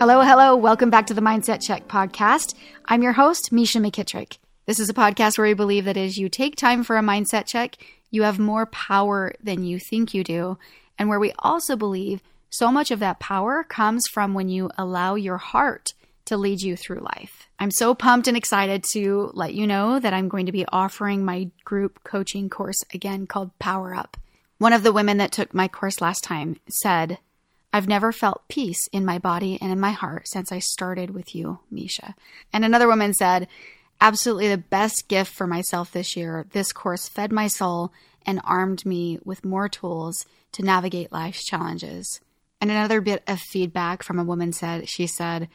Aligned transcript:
Hello, 0.00 0.22
hello. 0.22 0.56
Welcome 0.56 0.88
back 0.88 1.08
to 1.08 1.12
the 1.12 1.20
Mindset 1.20 1.60
Check 1.60 1.86
podcast. 1.86 2.54
I'm 2.86 3.02
your 3.02 3.12
host, 3.12 3.52
Misha 3.52 3.80
McKittrick. 3.80 4.38
This 4.64 4.80
is 4.80 4.88
a 4.88 4.94
podcast 4.94 5.36
where 5.36 5.46
we 5.46 5.52
believe 5.52 5.84
that 5.84 5.98
as 5.98 6.16
you 6.16 6.30
take 6.30 6.56
time 6.56 6.84
for 6.84 6.96
a 6.96 7.02
mindset 7.02 7.44
check, 7.46 7.76
you 8.10 8.22
have 8.22 8.38
more 8.38 8.64
power 8.64 9.34
than 9.42 9.62
you 9.62 9.78
think 9.78 10.14
you 10.14 10.24
do, 10.24 10.56
and 10.98 11.10
where 11.10 11.20
we 11.20 11.34
also 11.40 11.76
believe 11.76 12.22
so 12.48 12.72
much 12.72 12.90
of 12.90 13.00
that 13.00 13.20
power 13.20 13.62
comes 13.62 14.06
from 14.10 14.32
when 14.32 14.48
you 14.48 14.70
allow 14.78 15.16
your 15.16 15.36
heart 15.36 15.92
to 16.24 16.38
lead 16.38 16.62
you 16.62 16.76
through 16.76 17.00
life. 17.00 17.46
I'm 17.58 17.70
so 17.70 17.94
pumped 17.94 18.26
and 18.26 18.38
excited 18.38 18.84
to 18.94 19.30
let 19.34 19.52
you 19.52 19.66
know 19.66 20.00
that 20.00 20.14
I'm 20.14 20.30
going 20.30 20.46
to 20.46 20.52
be 20.52 20.64
offering 20.72 21.26
my 21.26 21.50
group 21.66 22.02
coaching 22.04 22.48
course 22.48 22.82
again 22.94 23.26
called 23.26 23.50
Power 23.58 23.94
Up. 23.94 24.16
One 24.56 24.72
of 24.72 24.82
the 24.82 24.94
women 24.94 25.18
that 25.18 25.30
took 25.30 25.52
my 25.52 25.68
course 25.68 26.00
last 26.00 26.24
time 26.24 26.58
said, 26.70 27.18
I've 27.72 27.88
never 27.88 28.12
felt 28.12 28.48
peace 28.48 28.88
in 28.88 29.04
my 29.04 29.18
body 29.18 29.58
and 29.60 29.70
in 29.70 29.78
my 29.78 29.92
heart 29.92 30.26
since 30.26 30.50
I 30.50 30.58
started 30.58 31.10
with 31.10 31.34
you, 31.34 31.60
Misha. 31.70 32.14
And 32.52 32.64
another 32.64 32.88
woman 32.88 33.14
said, 33.14 33.48
Absolutely 34.00 34.48
the 34.48 34.58
best 34.58 35.08
gift 35.08 35.32
for 35.32 35.46
myself 35.46 35.92
this 35.92 36.16
year. 36.16 36.46
This 36.52 36.72
course 36.72 37.08
fed 37.08 37.30
my 37.30 37.48
soul 37.48 37.92
and 38.24 38.40
armed 38.44 38.86
me 38.86 39.18
with 39.24 39.44
more 39.44 39.68
tools 39.68 40.24
to 40.52 40.62
navigate 40.62 41.12
life's 41.12 41.44
challenges. 41.44 42.20
And 42.60 42.70
another 42.70 43.00
bit 43.00 43.22
of 43.26 43.38
feedback 43.40 44.02
from 44.02 44.18
a 44.18 44.24
woman 44.24 44.52
said, 44.52 44.88
She 44.88 45.06
said, 45.06 45.48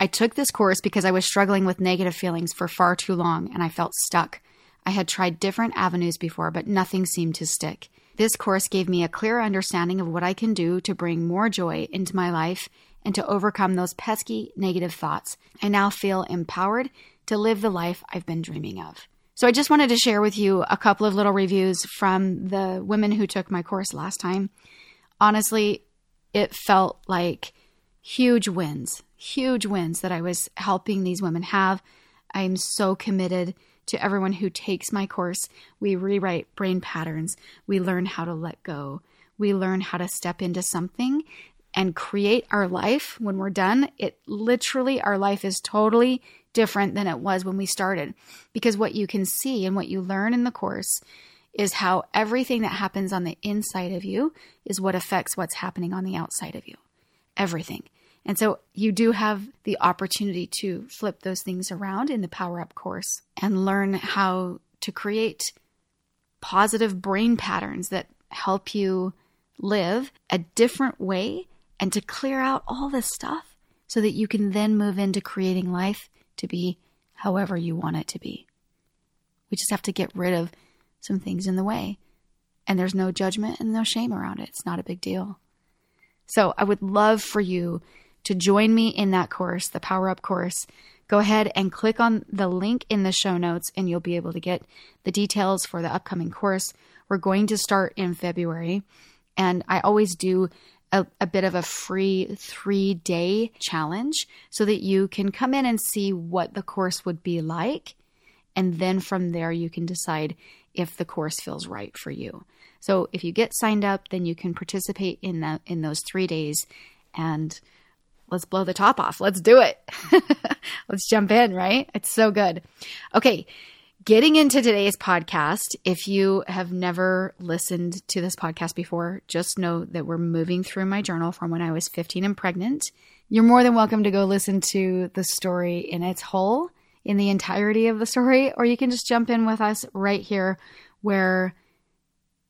I 0.00 0.06
took 0.06 0.34
this 0.34 0.50
course 0.50 0.80
because 0.80 1.04
I 1.04 1.10
was 1.10 1.26
struggling 1.26 1.64
with 1.64 1.80
negative 1.80 2.14
feelings 2.14 2.52
for 2.52 2.68
far 2.68 2.94
too 2.94 3.14
long 3.14 3.50
and 3.52 3.62
I 3.62 3.68
felt 3.68 3.94
stuck. 3.94 4.40
I 4.86 4.90
had 4.90 5.08
tried 5.08 5.40
different 5.40 5.74
avenues 5.76 6.16
before, 6.16 6.50
but 6.50 6.66
nothing 6.66 7.04
seemed 7.04 7.34
to 7.36 7.46
stick. 7.46 7.88
This 8.18 8.34
course 8.34 8.66
gave 8.66 8.88
me 8.88 9.04
a 9.04 9.08
clear 9.08 9.40
understanding 9.40 10.00
of 10.00 10.08
what 10.08 10.24
I 10.24 10.34
can 10.34 10.52
do 10.52 10.80
to 10.80 10.94
bring 10.94 11.28
more 11.28 11.48
joy 11.48 11.86
into 11.92 12.16
my 12.16 12.30
life 12.32 12.68
and 13.04 13.14
to 13.14 13.24
overcome 13.24 13.74
those 13.74 13.94
pesky 13.94 14.52
negative 14.56 14.92
thoughts. 14.92 15.36
I 15.62 15.68
now 15.68 15.88
feel 15.88 16.24
empowered 16.24 16.90
to 17.26 17.38
live 17.38 17.60
the 17.60 17.70
life 17.70 18.02
I've 18.12 18.26
been 18.26 18.42
dreaming 18.42 18.82
of. 18.82 19.06
So 19.36 19.46
I 19.46 19.52
just 19.52 19.70
wanted 19.70 19.90
to 19.90 19.96
share 19.96 20.20
with 20.20 20.36
you 20.36 20.64
a 20.68 20.76
couple 20.76 21.06
of 21.06 21.14
little 21.14 21.30
reviews 21.30 21.84
from 21.84 22.48
the 22.48 22.82
women 22.84 23.12
who 23.12 23.28
took 23.28 23.52
my 23.52 23.62
course 23.62 23.94
last 23.94 24.16
time. 24.16 24.50
Honestly, 25.20 25.84
it 26.34 26.52
felt 26.52 27.00
like 27.06 27.52
huge 28.02 28.48
wins, 28.48 29.04
huge 29.16 29.64
wins 29.64 30.00
that 30.00 30.10
I 30.10 30.22
was 30.22 30.50
helping 30.56 31.04
these 31.04 31.22
women 31.22 31.42
have. 31.42 31.80
I'm 32.34 32.56
so 32.56 32.96
committed 32.96 33.54
to 33.88 34.02
everyone 34.02 34.34
who 34.34 34.50
takes 34.50 34.92
my 34.92 35.06
course, 35.06 35.48
we 35.80 35.96
rewrite 35.96 36.54
brain 36.54 36.80
patterns. 36.80 37.36
We 37.66 37.80
learn 37.80 38.06
how 38.06 38.24
to 38.24 38.34
let 38.34 38.62
go. 38.62 39.02
We 39.36 39.54
learn 39.54 39.80
how 39.80 39.98
to 39.98 40.08
step 40.08 40.42
into 40.42 40.62
something 40.62 41.22
and 41.74 41.94
create 41.94 42.46
our 42.50 42.66
life 42.66 43.20
when 43.20 43.36
we're 43.36 43.50
done. 43.50 43.90
It 43.98 44.18
literally, 44.26 45.00
our 45.00 45.18
life 45.18 45.44
is 45.44 45.60
totally 45.60 46.22
different 46.52 46.94
than 46.94 47.06
it 47.06 47.18
was 47.18 47.44
when 47.44 47.56
we 47.56 47.66
started. 47.66 48.14
Because 48.52 48.76
what 48.76 48.94
you 48.94 49.06
can 49.06 49.24
see 49.24 49.64
and 49.64 49.76
what 49.76 49.88
you 49.88 50.00
learn 50.00 50.34
in 50.34 50.44
the 50.44 50.50
course 50.50 51.00
is 51.54 51.74
how 51.74 52.04
everything 52.14 52.62
that 52.62 52.72
happens 52.72 53.12
on 53.12 53.24
the 53.24 53.38
inside 53.42 53.92
of 53.92 54.04
you 54.04 54.32
is 54.64 54.80
what 54.80 54.94
affects 54.94 55.36
what's 55.36 55.56
happening 55.56 55.92
on 55.92 56.04
the 56.04 56.16
outside 56.16 56.54
of 56.54 56.66
you. 56.66 56.76
Everything. 57.36 57.82
And 58.28 58.38
so 58.38 58.58
you 58.74 58.92
do 58.92 59.12
have 59.12 59.48
the 59.64 59.78
opportunity 59.80 60.46
to 60.60 60.86
flip 60.90 61.22
those 61.22 61.42
things 61.42 61.72
around 61.72 62.10
in 62.10 62.20
the 62.20 62.28
Power 62.28 62.60
Up 62.60 62.74
course 62.74 63.22
and 63.40 63.64
learn 63.64 63.94
how 63.94 64.60
to 64.82 64.92
create 64.92 65.42
positive 66.42 67.00
brain 67.00 67.38
patterns 67.38 67.88
that 67.88 68.06
help 68.28 68.74
you 68.74 69.14
live 69.58 70.12
a 70.28 70.38
different 70.38 71.00
way 71.00 71.46
and 71.80 71.90
to 71.94 72.02
clear 72.02 72.38
out 72.38 72.62
all 72.68 72.90
this 72.90 73.06
stuff 73.06 73.56
so 73.86 74.02
that 74.02 74.12
you 74.12 74.28
can 74.28 74.50
then 74.50 74.76
move 74.76 74.98
into 74.98 75.22
creating 75.22 75.72
life 75.72 76.10
to 76.36 76.46
be 76.46 76.76
however 77.14 77.56
you 77.56 77.74
want 77.74 77.96
it 77.96 78.06
to 78.08 78.18
be. 78.18 78.46
We 79.50 79.56
just 79.56 79.70
have 79.70 79.82
to 79.82 79.92
get 79.92 80.14
rid 80.14 80.34
of 80.34 80.52
some 81.00 81.18
things 81.18 81.46
in 81.46 81.56
the 81.56 81.64
way. 81.64 81.98
And 82.66 82.78
there's 82.78 82.94
no 82.94 83.10
judgment 83.10 83.58
and 83.58 83.72
no 83.72 83.84
shame 83.84 84.12
around 84.12 84.40
it. 84.40 84.50
It's 84.50 84.66
not 84.66 84.78
a 84.78 84.84
big 84.84 85.00
deal. 85.00 85.38
So 86.26 86.52
I 86.58 86.64
would 86.64 86.82
love 86.82 87.22
for 87.22 87.40
you 87.40 87.80
to 88.24 88.34
join 88.34 88.74
me 88.74 88.88
in 88.88 89.10
that 89.12 89.30
course, 89.30 89.68
the 89.68 89.80
Power 89.80 90.08
Up 90.08 90.22
course, 90.22 90.66
go 91.08 91.18
ahead 91.18 91.50
and 91.54 91.72
click 91.72 92.00
on 92.00 92.24
the 92.30 92.48
link 92.48 92.84
in 92.88 93.02
the 93.02 93.12
show 93.12 93.36
notes 93.36 93.70
and 93.76 93.88
you'll 93.88 94.00
be 94.00 94.16
able 94.16 94.32
to 94.32 94.40
get 94.40 94.62
the 95.04 95.12
details 95.12 95.64
for 95.64 95.82
the 95.82 95.92
upcoming 95.92 96.30
course. 96.30 96.72
We're 97.08 97.16
going 97.16 97.46
to 97.46 97.56
start 97.56 97.94
in 97.96 98.14
February, 98.14 98.82
and 99.36 99.64
I 99.66 99.80
always 99.80 100.14
do 100.14 100.50
a, 100.92 101.06
a, 101.20 101.26
bit 101.26 101.44
of 101.44 101.54
a 101.54 101.62
free 101.62 102.34
three 102.36 102.94
day 102.94 103.52
challenge 103.58 104.26
so 104.50 104.64
that 104.64 104.82
you 104.82 105.08
can 105.08 105.32
come 105.32 105.54
in 105.54 105.66
and 105.66 105.80
see 105.80 106.12
what 106.12 106.54
the 106.54 106.62
course 106.62 107.04
would 107.04 107.22
be 107.22 107.40
like. 107.40 107.94
And 108.56 108.78
then 108.78 109.00
from 109.00 109.30
there, 109.30 109.52
you 109.52 109.70
can 109.70 109.86
decide 109.86 110.34
if 110.74 110.96
the 110.96 111.04
course 111.04 111.40
feels 111.40 111.66
right 111.66 111.96
for 111.96 112.10
you. 112.10 112.44
So 112.80 113.08
if 113.12 113.24
you 113.24 113.32
get 113.32 113.54
signed 113.54 113.84
up, 113.84 114.08
then 114.08 114.24
you 114.24 114.34
can 114.34 114.54
participate 114.54 115.18
in 115.22 115.40
that 115.40 115.60
in 115.66 115.82
those 115.82 116.00
three 116.10 116.26
days 116.26 116.66
and 117.14 117.58
let's 118.30 118.44
blow 118.44 118.64
the 118.64 118.74
top 118.74 119.00
off. 119.00 119.20
Let's 119.20 119.40
do 119.40 119.60
it. 119.60 119.78
let's 120.88 121.08
jump 121.08 121.30
in, 121.30 121.54
right? 121.54 121.88
It's 121.94 122.10
so 122.10 122.30
good. 122.30 122.62
Okay. 123.14 123.46
Getting 124.04 124.36
into 124.36 124.62
today's 124.62 124.96
podcast, 124.96 125.76
if 125.84 126.08
you 126.08 126.44
have 126.46 126.72
never 126.72 127.34
listened 127.38 128.06
to 128.08 128.20
this 128.20 128.36
podcast 128.36 128.74
before, 128.74 129.20
just 129.28 129.58
know 129.58 129.84
that 129.86 130.06
we're 130.06 130.16
moving 130.16 130.62
through 130.62 130.86
my 130.86 131.02
journal 131.02 131.30
from 131.32 131.50
when 131.50 131.60
I 131.60 131.72
was 131.72 131.88
15 131.88 132.24
and 132.24 132.36
pregnant. 132.36 132.90
You're 133.28 133.44
more 133.44 133.62
than 133.62 133.74
welcome 133.74 134.04
to 134.04 134.10
go 134.10 134.24
listen 134.24 134.62
to 134.72 135.10
the 135.12 135.24
story 135.24 135.80
in 135.80 136.02
its 136.02 136.22
whole, 136.22 136.70
in 137.04 137.18
the 137.18 137.28
entirety 137.28 137.88
of 137.88 137.98
the 137.98 138.06
story, 138.06 138.52
or 138.54 138.64
you 138.64 138.78
can 138.78 138.90
just 138.90 139.06
jump 139.06 139.28
in 139.28 139.44
with 139.44 139.60
us 139.60 139.84
right 139.92 140.22
here 140.22 140.58
where 141.02 141.54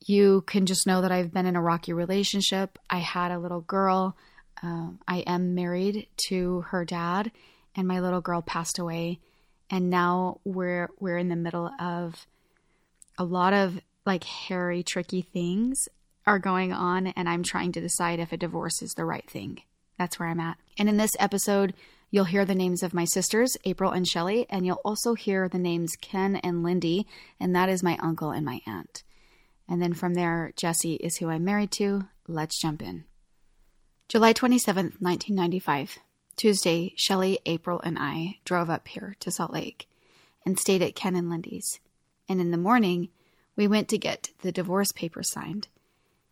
you 0.05 0.41
can 0.41 0.65
just 0.65 0.87
know 0.87 1.01
that 1.01 1.11
I've 1.11 1.33
been 1.33 1.45
in 1.45 1.57
a 1.57 1.61
rocky 1.61 1.91
relationship. 1.91 2.79
I 2.89 2.99
had 2.99 3.31
a 3.31 3.39
little 3.39 3.61
girl 3.61 4.15
um, 4.61 4.99
I 5.07 5.19
am 5.19 5.55
married 5.55 6.07
to 6.27 6.61
her 6.69 6.85
dad, 6.85 7.31
and 7.75 7.87
my 7.87 7.99
little 7.99 8.21
girl 8.21 8.41
passed 8.41 8.79
away. 8.79 9.19
And 9.69 9.89
now 9.89 10.39
we're 10.43 10.89
we're 10.99 11.17
in 11.17 11.29
the 11.29 11.35
middle 11.35 11.71
of 11.79 12.25
a 13.17 13.23
lot 13.23 13.53
of 13.53 13.79
like 14.05 14.23
hairy, 14.23 14.81
tricky 14.83 15.21
things 15.21 15.87
are 16.25 16.39
going 16.39 16.73
on, 16.73 17.07
and 17.07 17.29
I'm 17.29 17.43
trying 17.43 17.71
to 17.73 17.81
decide 17.81 18.19
if 18.19 18.31
a 18.31 18.37
divorce 18.37 18.81
is 18.81 18.93
the 18.93 19.05
right 19.05 19.29
thing. 19.29 19.61
That's 19.97 20.19
where 20.19 20.29
I'm 20.29 20.39
at. 20.39 20.57
And 20.77 20.89
in 20.89 20.97
this 20.97 21.11
episode, 21.19 21.73
you'll 22.09 22.25
hear 22.25 22.45
the 22.45 22.55
names 22.55 22.83
of 22.83 22.93
my 22.93 23.05
sisters, 23.05 23.57
April 23.65 23.91
and 23.91 24.07
Shelly, 24.07 24.45
and 24.49 24.65
you'll 24.65 24.81
also 24.85 25.13
hear 25.13 25.47
the 25.47 25.59
names 25.59 25.95
Ken 25.99 26.37
and 26.37 26.63
Lindy, 26.63 27.05
and 27.39 27.55
that 27.55 27.69
is 27.69 27.83
my 27.83 27.97
uncle 28.01 28.31
and 28.31 28.45
my 28.45 28.61
aunt. 28.65 29.03
And 29.67 29.81
then 29.81 29.93
from 29.93 30.15
there, 30.15 30.51
Jesse 30.55 30.95
is 30.95 31.17
who 31.17 31.29
I'm 31.29 31.45
married 31.45 31.71
to. 31.73 32.07
Let's 32.27 32.59
jump 32.59 32.81
in. 32.81 33.05
July 34.09 34.33
27th, 34.33 34.99
1995. 34.99 35.99
Tuesday, 36.35 36.93
Shelley, 36.97 37.37
April, 37.45 37.79
and 37.81 37.99
I 37.99 38.39
drove 38.43 38.67
up 38.67 38.87
here 38.87 39.15
to 39.19 39.29
Salt 39.29 39.53
Lake 39.53 39.87
and 40.43 40.57
stayed 40.57 40.81
at 40.81 40.95
Ken 40.95 41.15
and 41.15 41.29
Lindy's. 41.29 41.79
And 42.27 42.41
in 42.41 42.49
the 42.49 42.57
morning, 42.57 43.09
we 43.55 43.67
went 43.67 43.87
to 43.89 43.99
get 43.99 44.31
the 44.41 44.51
divorce 44.51 44.91
papers 44.91 45.29
signed 45.29 45.67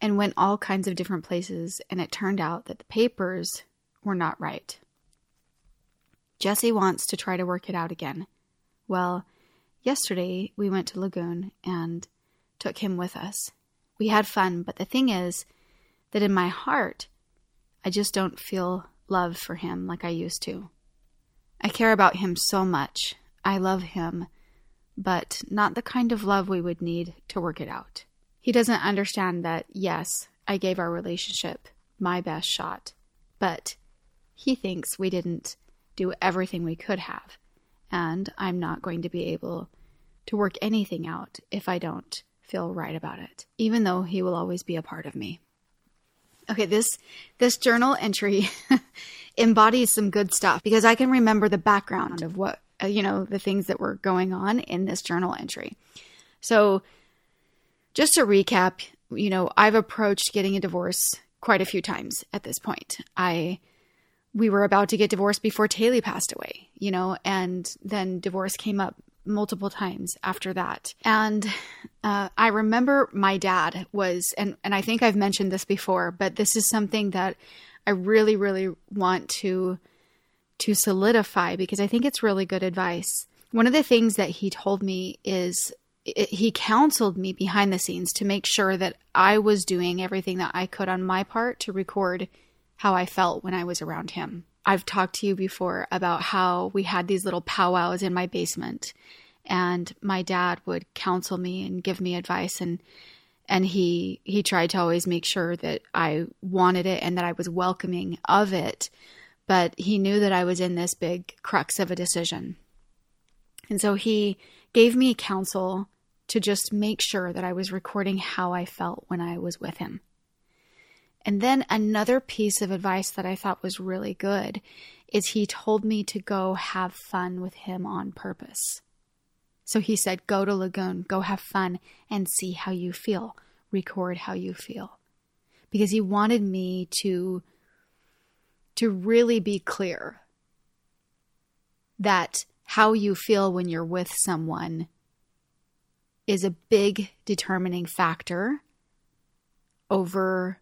and 0.02 0.18
went 0.18 0.34
all 0.36 0.58
kinds 0.58 0.88
of 0.88 0.96
different 0.96 1.24
places, 1.24 1.80
and 1.88 2.02
it 2.02 2.12
turned 2.12 2.42
out 2.42 2.66
that 2.66 2.80
the 2.80 2.86
papers 2.86 3.62
were 4.04 4.16
not 4.16 4.42
right. 4.42 4.80
Jesse 6.40 6.72
wants 6.72 7.06
to 7.06 7.16
try 7.16 7.38
to 7.38 7.46
work 7.46 7.70
it 7.70 7.76
out 7.76 7.92
again. 7.92 8.26
Well, 8.88 9.24
yesterday 9.84 10.52
we 10.58 10.68
went 10.68 10.88
to 10.88 11.00
Lagoon 11.00 11.52
and 11.64 12.08
took 12.58 12.80
him 12.80 12.98
with 12.98 13.16
us. 13.16 13.52
We 14.00 14.08
had 14.08 14.26
fun, 14.26 14.64
but 14.64 14.78
the 14.78 14.86
thing 14.86 15.10
is 15.10 15.46
that 16.10 16.24
in 16.24 16.34
my 16.34 16.48
heart, 16.48 17.06
I 17.84 17.90
just 17.90 18.14
don't 18.14 18.40
feel 18.40 18.86
love 19.08 19.38
for 19.38 19.56
him 19.56 19.88
like 19.88 20.04
I 20.04 20.10
used 20.10 20.42
to. 20.44 20.70
I 21.62 21.70
care 21.70 21.92
about 21.92 22.18
him 22.18 22.36
so 22.36 22.66
much. 22.66 23.16
I 23.44 23.58
love 23.58 23.82
him, 23.82 24.28
but 24.98 25.42
not 25.50 25.76
the 25.76 25.82
kind 25.82 26.12
of 26.12 26.24
love 26.24 26.50
we 26.50 26.62
would 26.62 26.82
need 26.82 27.14
to 27.30 27.42
work 27.42 27.62
it 27.62 27.70
out. 27.70 28.06
He 28.42 28.52
doesn't 28.52 28.86
understand 28.86 29.44
that, 29.46 29.66
yes, 29.72 30.28
I 30.48 30.58
gave 30.58 30.80
our 30.80 30.92
relationship 30.92 31.68
my 32.00 32.22
best 32.22 32.48
shot, 32.48 32.94
but 33.40 33.76
he 34.36 34.56
thinks 34.56 35.00
we 35.00 35.10
didn't 35.10 35.56
do 35.96 36.14
everything 36.22 36.64
we 36.64 36.76
could 36.76 37.00
have, 37.00 37.38
and 37.92 38.32
I'm 38.38 38.60
not 38.60 38.82
going 38.82 39.02
to 39.02 39.10
be 39.10 39.26
able 39.26 39.70
to 40.28 40.38
work 40.38 40.54
anything 40.62 41.08
out 41.08 41.40
if 41.52 41.68
I 41.68 41.80
don't 41.80 42.24
feel 42.42 42.74
right 42.74 42.96
about 42.96 43.20
it, 43.20 43.46
even 43.58 43.84
though 43.84 44.04
he 44.04 44.22
will 44.22 44.36
always 44.36 44.64
be 44.64 44.76
a 44.76 44.82
part 44.82 45.06
of 45.06 45.16
me. 45.16 45.42
Okay, 46.50 46.66
this 46.66 46.88
this 47.40 47.58
journal 47.58 47.96
entry 48.00 48.50
embodies 49.38 49.94
some 49.94 50.10
good 50.10 50.34
stuff 50.34 50.64
because 50.64 50.86
I 50.86 50.96
can 50.96 51.12
remember 51.12 51.50
the 51.50 51.58
background 51.58 52.22
of 52.22 52.38
what 52.38 52.60
uh, 52.82 52.88
you 52.88 53.04
know 53.04 53.26
the 53.26 53.40
things 53.40 53.68
that 53.68 53.80
were 53.80 53.96
going 53.96 54.34
on 54.34 54.60
in 54.60 54.86
this 54.86 55.02
journal 55.02 55.36
entry. 55.38 55.76
So, 56.42 56.84
just 57.94 58.14
to 58.14 58.26
recap, 58.26 58.82
you 59.12 59.30
know, 59.30 59.50
I've 59.58 59.76
approached 59.76 60.32
getting 60.34 60.56
a 60.56 60.62
divorce 60.62 61.02
quite 61.42 61.62
a 61.62 61.66
few 61.66 61.82
times 61.82 62.24
at 62.34 62.44
this 62.44 62.60
point. 62.60 62.98
I 63.16 63.60
we 64.34 64.50
were 64.50 64.64
about 64.64 64.90
to 64.90 64.98
get 64.98 65.10
divorced 65.10 65.42
before 65.42 65.68
Taylor 65.68 66.02
passed 66.02 66.32
away, 66.32 66.70
you 66.76 66.92
know, 66.92 67.18
and 67.26 67.74
then 67.84 68.20
divorce 68.20 68.56
came 68.56 68.80
up 68.80 68.96
multiple 69.28 69.70
times 69.70 70.16
after 70.24 70.54
that. 70.54 70.94
And 71.04 71.46
uh, 72.04 72.30
I 72.38 72.48
remember 72.48 73.10
my 73.14 73.38
dad 73.38 73.88
was, 73.92 74.34
and, 74.38 74.58
and 74.64 74.74
I 74.74 74.82
think 74.82 75.02
I've 75.02 75.16
mentioned 75.16 75.52
this 75.52 75.66
before, 75.66 76.12
but 76.12 76.36
this 76.36 76.56
is 76.56 76.70
something 76.70 77.12
that 77.12 77.36
I 77.86 77.92
really, 77.92 78.36
really 78.36 78.70
want 78.94 79.30
to 79.42 79.80
to 80.60 80.74
solidify 80.74 81.56
because 81.56 81.80
I 81.80 81.86
think 81.86 82.04
it's 82.04 82.24
really 82.24 82.46
good 82.46 82.64
advice. 82.64 83.28
One 83.52 83.68
of 83.68 83.74
the 83.74 83.84
things 83.84 84.16
that 84.16 84.30
he 84.30 84.50
told 84.50 84.82
me 84.82 85.20
is 85.24 85.72
it, 86.04 86.30
he 86.30 86.52
counseled 86.52 87.16
me 87.16 87.32
behind 87.32 87.72
the 87.72 87.78
scenes 87.80 88.12
to 88.14 88.26
make 88.26 88.46
sure 88.46 88.76
that 88.76 88.96
I 89.14 89.38
was 89.38 89.66
doing 89.66 90.02
everything 90.02 90.40
that 90.40 90.52
I 90.54 90.66
could 90.66 90.90
on 90.90 91.04
my 91.04 91.24
part 91.24 91.60
to 91.62 91.72
record 91.72 92.28
how 92.78 92.96
I 92.96 93.06
felt 93.06 93.44
when 93.44 93.54
I 93.54 93.64
was 93.64 93.82
around 93.82 94.12
him. 94.12 94.46
I've 94.68 94.86
talked 94.86 95.16
to 95.16 95.28
you 95.28 95.34
before 95.34 95.88
about 95.92 96.22
how 96.22 96.72
we 96.74 96.84
had 96.84 97.08
these 97.08 97.24
little 97.24 97.42
powwows 97.42 98.04
in 98.04 98.14
my 98.14 98.28
basement 98.28 98.94
and 99.46 99.94
my 100.02 100.22
dad 100.22 100.60
would 100.66 100.94
counsel 100.94 101.38
me 101.38 101.66
and 101.66 101.82
give 101.82 102.02
me 102.02 102.16
advice 102.16 102.60
and 102.60 102.84
and 103.50 103.66
he 103.66 104.20
he 104.26 104.44
tried 104.44 104.70
to 104.72 104.78
always 104.78 105.08
make 105.08 105.24
sure 105.24 105.56
that 105.56 105.82
I 105.94 106.26
wanted 106.42 106.86
it 106.86 107.02
and 107.02 107.18
that 107.18 107.24
I 107.24 107.32
was 107.32 107.50
welcoming 107.50 108.20
of 108.28 108.52
it 108.52 108.90
but 109.48 109.74
he 109.80 109.98
knew 109.98 110.20
that 110.20 110.34
I 110.34 110.44
was 110.44 110.60
in 110.60 110.76
this 110.76 110.94
big 110.94 111.34
crux 111.42 111.80
of 111.80 111.90
a 111.90 111.96
decision. 111.96 112.58
And 113.70 113.80
so 113.80 113.96
he 113.96 114.38
gave 114.74 114.94
me 114.94 115.14
counsel 115.14 115.88
to 116.28 116.42
just 116.42 116.74
make 116.74 117.00
sure 117.00 117.32
that 117.32 117.46
I 117.46 117.54
was 117.54 117.72
recording 117.72 118.18
how 118.18 118.52
I 118.52 118.66
felt 118.66 119.06
when 119.08 119.22
I 119.22 119.38
was 119.38 119.62
with 119.62 119.78
him 119.78 120.02
and 121.28 121.42
then 121.42 121.66
another 121.70 122.22
piece 122.22 122.62
of 122.62 122.72
advice 122.72 123.12
that 123.12 123.26
I 123.26 123.36
thought 123.36 123.62
was 123.62 123.82
really 123.82 124.14
good 124.14 124.62
is 125.12 125.28
he 125.28 125.46
told 125.46 125.84
me 125.84 126.06
to 126.06 126.20
go 126.20 126.54
have 126.54 126.94
fun 126.94 127.42
with 127.42 127.54
him 127.54 127.86
on 127.86 128.14
purpose. 128.14 128.82
So 129.66 129.82
he 129.82 129.98
said, 129.98 130.26
Go 130.26 130.46
to 130.46 130.56
Lagoon, 130.56 131.04
go 131.06 131.20
have 131.20 131.42
fun, 131.42 131.80
and 132.10 132.30
see 132.30 132.54
how 132.54 132.72
you 132.72 132.94
feel. 132.94 133.36
Record 133.72 134.20
how 134.20 134.34
you 134.34 134.54
feel. 134.54 135.00
Because 135.70 135.92
he 135.92 136.00
wanted 136.00 136.42
me 136.42 136.88
to, 137.02 137.44
to 138.76 138.90
really 138.90 139.42
be 139.42 139.60
clear 139.60 140.22
that 142.00 142.46
how 142.64 142.94
you 142.94 143.16
feel 143.16 143.52
when 143.52 143.68
you're 143.68 143.84
with 143.84 144.10
someone 144.16 144.88
is 146.26 146.46
a 146.46 146.52
big 146.52 147.10
determining 147.26 147.86
factor 147.86 148.62
over 149.90 150.62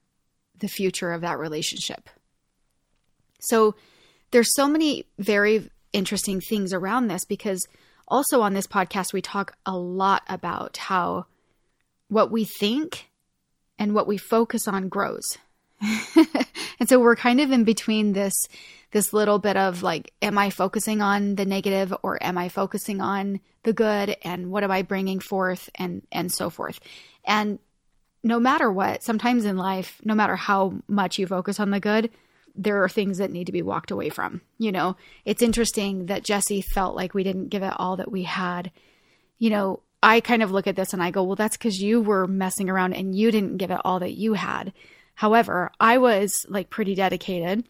the 0.59 0.67
future 0.67 1.11
of 1.11 1.21
that 1.21 1.39
relationship. 1.39 2.09
So 3.39 3.75
there's 4.31 4.53
so 4.53 4.67
many 4.67 5.05
very 5.19 5.69
interesting 5.93 6.41
things 6.41 6.73
around 6.73 7.07
this 7.07 7.25
because 7.25 7.67
also 8.07 8.41
on 8.41 8.53
this 8.53 8.67
podcast 8.67 9.13
we 9.13 9.21
talk 9.21 9.55
a 9.65 9.77
lot 9.77 10.23
about 10.27 10.77
how 10.77 11.25
what 12.07 12.31
we 12.31 12.43
think 12.43 13.09
and 13.79 13.93
what 13.93 14.07
we 14.07 14.17
focus 14.17 14.67
on 14.67 14.89
grows. 14.89 15.37
and 15.81 16.87
so 16.87 16.99
we're 16.99 17.15
kind 17.15 17.41
of 17.41 17.51
in 17.51 17.63
between 17.63 18.13
this 18.13 18.33
this 18.91 19.11
little 19.11 19.39
bit 19.39 19.57
of 19.57 19.83
like 19.83 20.13
am 20.21 20.37
I 20.37 20.49
focusing 20.49 21.01
on 21.01 21.35
the 21.35 21.45
negative 21.45 21.93
or 22.01 22.21
am 22.23 22.37
I 22.37 22.47
focusing 22.49 23.01
on 23.01 23.41
the 23.63 23.73
good 23.73 24.15
and 24.23 24.49
what 24.51 24.63
am 24.63 24.71
I 24.71 24.83
bringing 24.83 25.19
forth 25.19 25.69
and 25.75 26.01
and 26.11 26.31
so 26.31 26.49
forth. 26.49 26.79
And 27.25 27.59
no 28.25 28.39
matter 28.39 28.71
what, 28.71 29.03
sometimes 29.03 29.45
in 29.45 29.55
life, 29.55 30.01
no 30.03 30.15
matter 30.15 30.35
how 30.35 30.73
much 30.87 31.19
you 31.19 31.27
focus 31.27 31.59
on 31.59 31.69
the 31.69 31.79
good, 31.79 32.09
there 32.55 32.83
are 32.83 32.89
things 32.89 33.19
that 33.19 33.29
need 33.29 33.45
to 33.45 33.51
be 33.51 33.61
walked 33.61 33.91
away 33.91 34.09
from. 34.09 34.41
You 34.57 34.71
know, 34.71 34.97
it's 35.25 35.43
interesting 35.43 36.07
that 36.07 36.23
Jesse 36.23 36.61
felt 36.61 36.95
like 36.95 37.13
we 37.13 37.23
didn't 37.23 37.49
give 37.49 37.61
it 37.61 37.73
all 37.77 37.97
that 37.97 38.11
we 38.11 38.23
had. 38.23 38.71
You 39.37 39.51
know, 39.51 39.81
I 40.01 40.21
kind 40.21 40.41
of 40.41 40.51
look 40.51 40.65
at 40.65 40.75
this 40.75 40.91
and 40.91 41.03
I 41.03 41.11
go, 41.11 41.21
well, 41.21 41.35
that's 41.35 41.55
because 41.55 41.79
you 41.79 42.01
were 42.01 42.25
messing 42.25 42.67
around 42.67 42.93
and 42.93 43.13
you 43.13 43.29
didn't 43.29 43.57
give 43.57 43.69
it 43.69 43.81
all 43.85 43.99
that 43.99 44.13
you 44.13 44.33
had. 44.33 44.73
However, 45.13 45.71
I 45.79 45.99
was 45.99 46.47
like 46.49 46.71
pretty 46.71 46.95
dedicated 46.95 47.63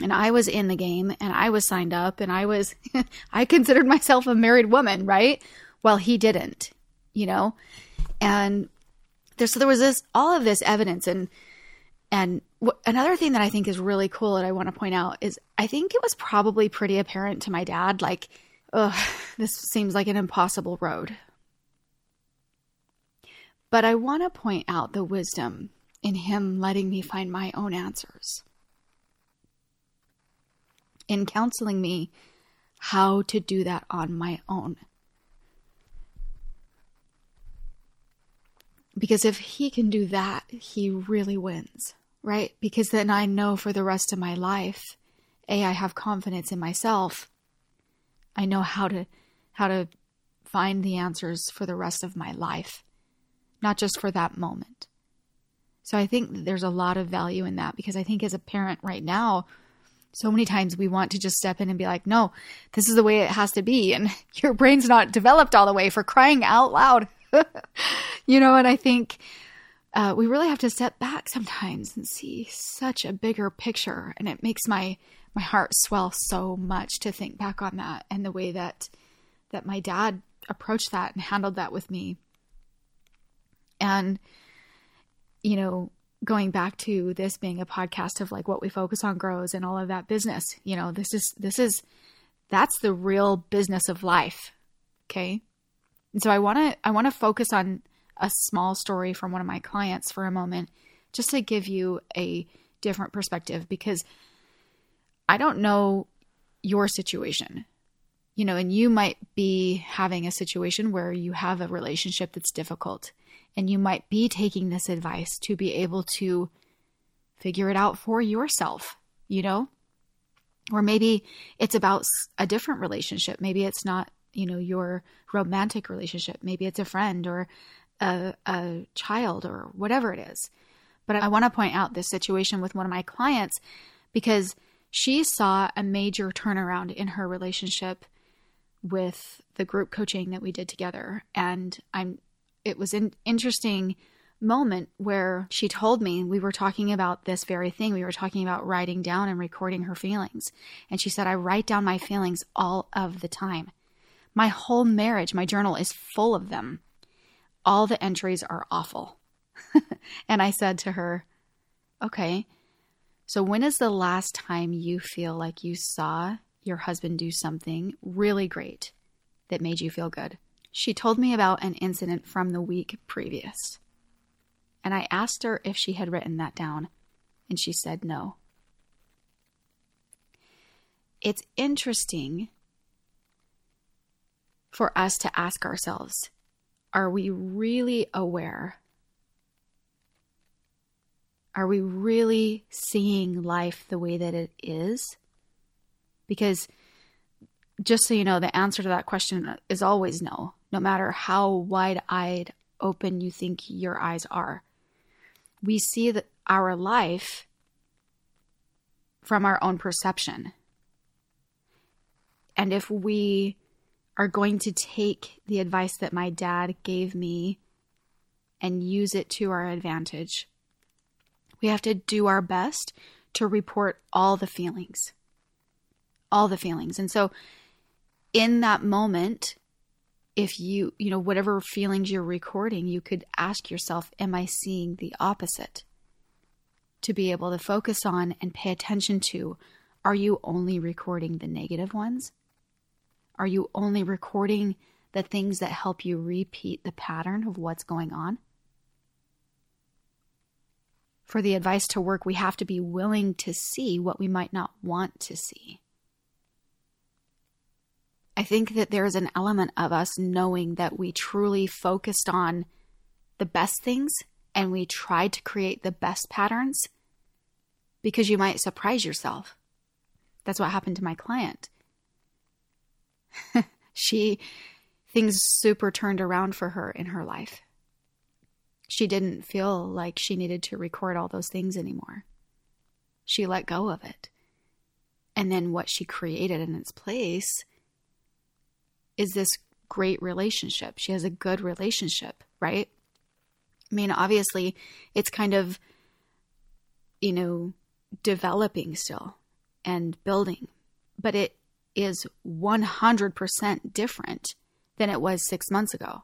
and 0.00 0.12
I 0.12 0.30
was 0.30 0.46
in 0.46 0.68
the 0.68 0.76
game 0.76 1.12
and 1.20 1.32
I 1.32 1.50
was 1.50 1.66
signed 1.66 1.92
up 1.92 2.20
and 2.20 2.30
I 2.30 2.46
was, 2.46 2.76
I 3.32 3.44
considered 3.44 3.86
myself 3.86 4.28
a 4.28 4.34
married 4.36 4.70
woman, 4.70 5.06
right? 5.06 5.42
Well, 5.82 5.96
he 5.96 6.18
didn't, 6.18 6.70
you 7.14 7.26
know? 7.26 7.56
And 8.20 8.68
there, 9.38 9.46
so 9.46 9.58
there 9.58 9.68
was 9.68 9.80
this 9.80 10.02
all 10.14 10.36
of 10.36 10.44
this 10.44 10.62
evidence 10.62 11.06
and 11.06 11.28
and 12.10 12.40
w- 12.60 12.78
another 12.86 13.16
thing 13.16 13.32
that 13.32 13.42
I 13.42 13.50
think 13.50 13.68
is 13.68 13.78
really 13.78 14.08
cool 14.08 14.36
that 14.36 14.44
I 14.44 14.52
want 14.52 14.68
to 14.68 14.78
point 14.78 14.94
out 14.94 15.18
is 15.20 15.38
I 15.56 15.66
think 15.66 15.94
it 15.94 16.02
was 16.02 16.14
probably 16.14 16.68
pretty 16.68 16.98
apparent 16.98 17.42
to 17.42 17.52
my 17.52 17.64
dad 17.64 18.02
like 18.02 18.28
ugh 18.72 18.94
this 19.38 19.52
seems 19.52 19.94
like 19.94 20.08
an 20.08 20.16
impossible 20.16 20.78
road. 20.80 21.16
But 23.70 23.84
I 23.84 23.94
want 23.94 24.22
to 24.22 24.30
point 24.30 24.64
out 24.66 24.92
the 24.92 25.04
wisdom 25.04 25.70
in 26.02 26.14
him 26.14 26.60
letting 26.60 26.90
me 26.90 27.02
find 27.02 27.30
my 27.30 27.52
own 27.54 27.74
answers. 27.74 28.42
In 31.06 31.26
counseling 31.26 31.80
me 31.80 32.10
how 32.78 33.22
to 33.22 33.40
do 33.40 33.64
that 33.64 33.84
on 33.90 34.12
my 34.12 34.40
own. 34.48 34.76
Because 38.98 39.24
if 39.24 39.38
he 39.38 39.70
can 39.70 39.90
do 39.90 40.06
that, 40.06 40.44
he 40.48 40.90
really 40.90 41.36
wins, 41.36 41.94
right? 42.22 42.52
Because 42.60 42.88
then 42.88 43.10
I 43.10 43.26
know 43.26 43.56
for 43.56 43.72
the 43.72 43.84
rest 43.84 44.12
of 44.12 44.18
my 44.18 44.34
life, 44.34 44.96
A, 45.48 45.64
I 45.64 45.72
have 45.72 45.94
confidence 45.94 46.50
in 46.50 46.58
myself. 46.58 47.30
I 48.34 48.44
know 48.44 48.62
how 48.62 48.88
to 48.88 49.06
how 49.52 49.68
to 49.68 49.88
find 50.44 50.82
the 50.82 50.96
answers 50.96 51.50
for 51.50 51.66
the 51.66 51.74
rest 51.74 52.02
of 52.02 52.16
my 52.16 52.32
life, 52.32 52.84
not 53.60 53.76
just 53.76 54.00
for 54.00 54.10
that 54.10 54.36
moment. 54.36 54.86
So 55.82 55.96
I 55.96 56.06
think 56.06 56.44
there's 56.44 56.62
a 56.62 56.68
lot 56.68 56.96
of 56.96 57.08
value 57.08 57.44
in 57.44 57.56
that 57.56 57.76
because 57.76 57.96
I 57.96 58.02
think 58.02 58.22
as 58.22 58.34
a 58.34 58.38
parent 58.38 58.78
right 58.82 59.02
now, 59.02 59.46
so 60.12 60.30
many 60.30 60.44
times 60.44 60.76
we 60.76 60.88
want 60.88 61.10
to 61.12 61.18
just 61.18 61.36
step 61.36 61.60
in 61.60 61.68
and 61.68 61.78
be 61.78 61.86
like, 61.86 62.06
no, 62.06 62.32
this 62.72 62.88
is 62.88 62.94
the 62.94 63.02
way 63.02 63.20
it 63.20 63.30
has 63.30 63.52
to 63.52 63.62
be. 63.62 63.94
And 63.94 64.10
your 64.34 64.52
brain's 64.52 64.88
not 64.88 65.12
developed 65.12 65.54
all 65.54 65.66
the 65.66 65.72
way 65.72 65.90
for 65.90 66.02
crying 66.04 66.44
out 66.44 66.72
loud. 66.72 67.08
you 68.28 68.40
know, 68.40 68.54
and 68.56 68.68
I 68.68 68.76
think 68.76 69.16
uh, 69.94 70.14
we 70.16 70.26
really 70.26 70.48
have 70.48 70.58
to 70.58 70.70
step 70.70 70.98
back 70.98 71.30
sometimes 71.30 71.96
and 71.96 72.06
see 72.06 72.46
such 72.50 73.04
a 73.04 73.12
bigger 73.12 73.48
picture. 73.48 74.14
And 74.18 74.28
it 74.28 74.42
makes 74.42 74.68
my 74.68 74.98
my 75.34 75.42
heart 75.42 75.70
swell 75.74 76.12
so 76.14 76.56
much 76.56 76.98
to 77.00 77.10
think 77.10 77.38
back 77.38 77.62
on 77.62 77.76
that 77.76 78.04
and 78.10 78.24
the 78.24 78.32
way 78.32 78.52
that 78.52 78.90
that 79.50 79.64
my 79.64 79.80
dad 79.80 80.20
approached 80.48 80.90
that 80.92 81.14
and 81.14 81.22
handled 81.22 81.56
that 81.56 81.72
with 81.72 81.90
me. 81.90 82.18
And 83.80 84.18
you 85.42 85.56
know, 85.56 85.90
going 86.22 86.50
back 86.50 86.76
to 86.78 87.14
this 87.14 87.38
being 87.38 87.62
a 87.62 87.66
podcast 87.66 88.20
of 88.20 88.30
like 88.30 88.46
what 88.46 88.60
we 88.60 88.68
focus 88.68 89.02
on 89.04 89.16
grows 89.16 89.54
and 89.54 89.64
all 89.64 89.78
of 89.78 89.88
that 89.88 90.06
business, 90.06 90.44
you 90.64 90.76
know, 90.76 90.92
this 90.92 91.14
is 91.14 91.34
this 91.38 91.58
is 91.58 91.82
that's 92.50 92.78
the 92.80 92.92
real 92.92 93.38
business 93.48 93.88
of 93.88 94.02
life. 94.02 94.52
Okay? 95.06 95.40
And 96.12 96.22
so 96.22 96.30
I 96.30 96.40
want 96.40 96.58
to 96.58 96.76
I 96.84 96.90
want 96.90 97.06
to 97.06 97.10
focus 97.10 97.48
on 97.54 97.80
a 98.20 98.30
small 98.30 98.74
story 98.74 99.12
from 99.12 99.32
one 99.32 99.40
of 99.40 99.46
my 99.46 99.58
clients 99.58 100.12
for 100.12 100.26
a 100.26 100.30
moment 100.30 100.68
just 101.12 101.30
to 101.30 101.40
give 101.40 101.66
you 101.68 102.00
a 102.16 102.46
different 102.80 103.12
perspective 103.12 103.68
because 103.68 104.04
I 105.28 105.36
don't 105.36 105.58
know 105.58 106.06
your 106.62 106.88
situation. 106.88 107.64
You 108.34 108.44
know, 108.44 108.56
and 108.56 108.72
you 108.72 108.88
might 108.88 109.16
be 109.34 109.84
having 109.84 110.26
a 110.26 110.32
situation 110.32 110.92
where 110.92 111.12
you 111.12 111.32
have 111.32 111.60
a 111.60 111.66
relationship 111.66 112.32
that's 112.32 112.52
difficult 112.52 113.10
and 113.56 113.68
you 113.68 113.80
might 113.80 114.08
be 114.08 114.28
taking 114.28 114.68
this 114.68 114.88
advice 114.88 115.38
to 115.42 115.56
be 115.56 115.74
able 115.74 116.04
to 116.18 116.48
figure 117.36 117.68
it 117.68 117.76
out 117.76 117.98
for 117.98 118.22
yourself, 118.22 118.96
you 119.26 119.42
know? 119.42 119.68
Or 120.72 120.82
maybe 120.82 121.24
it's 121.58 121.74
about 121.74 122.04
a 122.38 122.46
different 122.46 122.80
relationship. 122.80 123.40
Maybe 123.40 123.64
it's 123.64 123.84
not 123.84 124.08
you 124.32 124.46
know 124.46 124.58
your 124.58 125.02
romantic 125.32 125.88
relationship 125.88 126.38
maybe 126.42 126.66
it's 126.66 126.78
a 126.78 126.84
friend 126.84 127.26
or 127.26 127.48
a, 128.00 128.34
a 128.46 128.86
child 128.94 129.44
or 129.44 129.70
whatever 129.72 130.12
it 130.12 130.18
is 130.18 130.50
but 131.06 131.16
i 131.16 131.28
want 131.28 131.44
to 131.44 131.50
point 131.50 131.74
out 131.74 131.94
this 131.94 132.08
situation 132.08 132.60
with 132.60 132.74
one 132.74 132.86
of 132.86 132.90
my 132.90 133.02
clients 133.02 133.60
because 134.12 134.54
she 134.90 135.22
saw 135.22 135.70
a 135.76 135.82
major 135.82 136.30
turnaround 136.30 136.94
in 136.94 137.08
her 137.08 137.28
relationship 137.28 138.04
with 138.82 139.42
the 139.56 139.64
group 139.64 139.90
coaching 139.90 140.30
that 140.30 140.42
we 140.42 140.52
did 140.52 140.68
together 140.68 141.24
and 141.34 141.78
i'm 141.92 142.18
it 142.64 142.78
was 142.78 142.92
an 142.92 143.12
interesting 143.24 143.96
moment 144.40 144.88
where 144.98 145.46
she 145.50 145.68
told 145.68 146.00
me 146.00 146.22
we 146.22 146.38
were 146.38 146.52
talking 146.52 146.92
about 146.92 147.24
this 147.24 147.44
very 147.44 147.70
thing. 147.70 147.94
We 147.94 148.04
were 148.04 148.12
talking 148.12 148.42
about 148.42 148.66
writing 148.66 149.02
down 149.02 149.28
and 149.28 149.38
recording 149.38 149.82
her 149.82 149.94
feelings. 149.94 150.52
And 150.90 151.00
she 151.00 151.10
said, 151.10 151.26
I 151.26 151.34
write 151.34 151.66
down 151.66 151.84
my 151.84 151.98
feelings 151.98 152.44
all 152.54 152.88
of 152.92 153.20
the 153.20 153.28
time. 153.28 153.70
My 154.34 154.48
whole 154.48 154.84
marriage, 154.84 155.34
my 155.34 155.44
journal 155.44 155.74
is 155.74 155.92
full 155.92 156.34
of 156.34 156.50
them. 156.50 156.80
All 157.68 157.86
the 157.86 158.02
entries 158.02 158.42
are 158.42 158.66
awful. 158.70 159.18
and 160.28 160.40
I 160.40 160.50
said 160.50 160.78
to 160.78 160.92
her, 160.92 161.26
Okay, 162.02 162.46
So, 163.26 163.42
when 163.42 163.62
is 163.62 163.76
the 163.76 163.90
last 163.90 164.34
time 164.34 164.72
you 164.72 164.98
feel 164.98 165.34
like 165.34 165.62
you 165.62 165.74
saw 165.76 166.38
your 166.62 166.78
husband 166.78 167.18
do 167.18 167.30
something 167.30 167.92
really 168.00 168.48
great 168.48 168.92
that 169.48 169.60
made 169.60 169.82
you 169.82 169.90
feel 169.90 170.08
good? 170.08 170.38
She 170.72 170.94
told 170.94 171.18
me 171.18 171.34
about 171.34 171.62
an 171.62 171.74
incident 171.74 172.26
from 172.26 172.52
the 172.52 172.62
week 172.62 172.96
previous. 173.06 173.78
And 174.82 174.94
I 174.94 175.06
asked 175.10 175.42
her 175.42 175.60
if 175.62 175.76
she 175.76 175.92
had 175.92 176.10
written 176.10 176.38
that 176.38 176.54
down, 176.54 176.88
and 177.50 177.60
she 177.60 177.74
said 177.74 178.02
no. 178.02 178.36
It's 181.20 181.42
interesting 181.58 182.48
for 184.70 184.90
us 184.96 185.18
to 185.18 185.38
ask 185.38 185.66
ourselves 185.66 186.30
are 186.92 187.10
we 187.10 187.30
really 187.30 188.06
aware 188.14 188.80
are 191.58 191.66
we 191.66 191.80
really 191.80 192.64
seeing 192.70 193.42
life 193.42 193.84
the 193.88 193.98
way 193.98 194.16
that 194.16 194.32
it 194.32 194.52
is? 194.62 195.16
Because 196.28 196.68
just 197.82 198.06
so 198.06 198.14
you 198.14 198.22
know, 198.22 198.38
the 198.38 198.56
answer 198.56 198.80
to 198.80 198.88
that 198.88 199.06
question 199.06 199.56
is 199.68 199.82
always 199.82 200.22
no, 200.22 200.54
no 200.70 200.78
matter 200.78 201.10
how 201.10 201.50
wide 201.50 202.00
eyed 202.08 202.52
open 202.80 203.20
you 203.20 203.32
think 203.32 203.62
your 203.66 204.00
eyes 204.00 204.24
are. 204.30 204.62
We 205.60 205.80
see 205.80 206.12
that 206.12 206.26
our 206.46 206.76
life 206.76 207.48
from 209.24 209.44
our 209.44 209.58
own 209.60 209.78
perception. 209.78 210.52
And 212.56 212.72
if 212.72 212.88
we 212.88 213.56
are 214.18 214.28
going 214.28 214.58
to 214.58 214.72
take 214.72 215.40
the 215.46 215.60
advice 215.60 215.96
that 215.96 216.12
my 216.12 216.28
dad 216.28 216.74
gave 216.82 217.14
me 217.14 217.58
and 218.60 218.82
use 218.82 219.14
it 219.14 219.30
to 219.30 219.50
our 219.52 219.68
advantage, 219.68 220.48
we 221.62 221.68
have 221.68 221.80
to 221.82 221.94
do 221.94 222.26
our 222.26 222.42
best 222.42 222.92
to 223.34 223.46
report 223.46 224.00
all 224.12 224.36
the 224.36 224.46
feelings. 224.46 225.12
All 226.30 226.48
the 226.48 226.58
feelings. 226.58 226.98
And 226.98 227.10
so 227.10 227.30
in 228.32 228.60
that 228.60 228.82
moment, 228.82 229.54
if 230.34 230.60
you, 230.60 230.92
you 230.98 231.10
know, 231.10 231.18
whatever 231.18 231.60
feelings 231.60 232.10
you're 232.10 232.22
recording, 232.22 232.86
you 232.86 233.00
could 233.00 233.24
ask 233.36 233.70
yourself, 233.70 234.10
am 234.18 234.34
I 234.34 234.46
seeing 234.46 234.96
the 234.96 235.14
opposite? 235.18 235.84
To 237.02 237.14
be 237.14 237.30
able 237.30 237.52
to 237.52 237.58
focus 237.58 238.04
on 238.04 238.34
and 238.40 238.52
pay 238.52 238.70
attention 238.72 239.20
to, 239.30 239.56
are 240.04 240.14
you 240.14 240.40
only 240.42 240.78
recording 240.78 241.38
the 241.38 241.46
negative 241.46 241.94
ones? 241.94 242.32
Are 243.38 243.46
you 243.46 243.70
only 243.74 244.02
recording 244.02 244.76
the 245.12 245.22
things 245.22 245.60
that 245.60 245.70
help 245.70 246.04
you 246.04 246.20
repeat 246.20 246.84
the 246.84 246.92
pattern 246.92 247.46
of 247.46 247.56
what's 247.58 247.84
going 247.84 248.12
on? 248.12 248.38
for 251.28 251.42
the 251.42 251.54
advice 251.54 251.86
to 251.88 252.00
work, 252.00 252.24
we 252.24 252.34
have 252.34 252.56
to 252.56 252.64
be 252.64 252.80
willing 252.80 253.34
to 253.34 253.52
see 253.52 253.98
what 253.98 254.18
we 254.18 254.26
might 254.26 254.52
not 254.52 254.70
want 254.82 255.20
to 255.20 255.36
see. 255.36 255.78
I 258.34 258.42
think 258.42 258.74
that 258.74 258.90
there's 258.90 259.14
an 259.14 259.30
element 259.36 259.72
of 259.76 259.92
us 259.92 260.18
knowing 260.18 260.76
that 260.76 260.98
we 260.98 261.12
truly 261.12 261.66
focused 261.66 262.30
on 262.30 262.64
the 263.36 263.44
best 263.44 263.82
things 263.82 264.12
and 264.54 264.72
we 264.72 264.86
tried 264.86 265.34
to 265.34 265.42
create 265.42 265.82
the 265.82 265.92
best 265.92 266.30
patterns 266.30 266.88
because 268.00 268.30
you 268.30 268.38
might 268.38 268.60
surprise 268.60 269.04
yourself. 269.04 269.54
That's 270.44 270.58
what 270.58 270.70
happened 270.70 270.96
to 270.96 271.04
my 271.04 271.14
client. 271.14 271.68
she, 273.92 274.38
things 275.12 275.38
super 275.40 275.90
turned 275.90 276.20
around 276.20 276.54
for 276.54 276.70
her 276.70 276.90
in 276.90 277.06
her 277.06 277.24
life 277.24 277.62
she 278.88 279.06
didn't 279.06 279.42
feel 279.42 279.86
like 279.86 280.18
she 280.18 280.34
needed 280.34 280.62
to 280.64 280.78
record 280.78 281.16
all 281.16 281.28
those 281.28 281.48
things 281.48 281.76
anymore. 281.76 282.24
She 283.26 283.46
let 283.46 283.66
go 283.66 283.90
of 283.90 284.02
it. 284.02 284.30
And 285.36 285.52
then 285.52 285.72
what 285.72 285.90
she 285.90 286.06
created 286.06 286.62
in 286.62 286.74
its 286.74 286.90
place 286.90 287.64
is 289.18 289.30
this 289.32 289.50
great 289.90 290.20
relationship. 290.22 290.94
She 290.96 291.12
has 291.12 291.22
a 291.22 291.30
good 291.30 291.60
relationship, 291.60 292.42
right? 292.60 292.88
I 293.92 293.94
mean, 293.94 294.10
obviously, 294.10 294.74
it's 295.14 295.30
kind 295.30 295.52
of, 295.52 295.78
you 297.20 297.32
know, 297.32 297.74
developing 298.22 298.96
still 298.96 299.36
and 299.84 300.22
building, 300.24 300.68
but 301.20 301.34
it 301.34 301.57
is 301.94 302.26
100% 302.46 303.92
different 303.92 304.54
than 304.96 305.10
it 305.10 305.20
was 305.20 305.46
six 305.46 305.70
months 305.70 305.94
ago. 305.94 306.22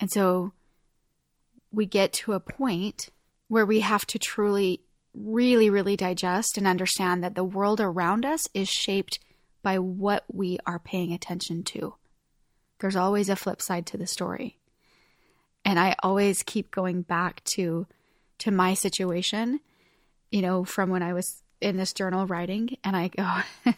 And 0.00 0.10
so 0.10 0.52
we 1.70 1.86
get 1.86 2.12
to 2.12 2.32
a 2.32 2.40
point 2.40 3.08
where 3.48 3.66
we 3.66 3.80
have 3.80 4.06
to 4.06 4.18
truly, 4.18 4.80
really, 5.14 5.70
really 5.70 5.96
digest 5.96 6.56
and 6.56 6.66
understand 6.66 7.22
that 7.22 7.34
the 7.34 7.44
world 7.44 7.80
around 7.80 8.24
us 8.24 8.46
is 8.54 8.68
shaped 8.68 9.18
by 9.62 9.78
what 9.78 10.24
we 10.32 10.58
are 10.66 10.78
paying 10.78 11.12
attention 11.12 11.62
to. 11.62 11.94
There's 12.80 12.96
always 12.96 13.28
a 13.28 13.36
flip 13.36 13.62
side 13.62 13.86
to 13.86 13.96
the 13.96 14.06
story. 14.06 14.58
And 15.64 15.78
I 15.78 15.94
always 16.02 16.42
keep 16.42 16.70
going 16.70 17.02
back 17.02 17.42
to 17.54 17.86
to 18.38 18.50
my 18.50 18.74
situation, 18.74 19.60
you 20.32 20.42
know, 20.42 20.64
from 20.64 20.90
when 20.90 21.02
I 21.02 21.12
was 21.12 21.42
in 21.60 21.76
this 21.76 21.92
journal 21.92 22.26
writing 22.26 22.76
and 22.82 22.96
I 22.96 23.08
go 23.08 23.28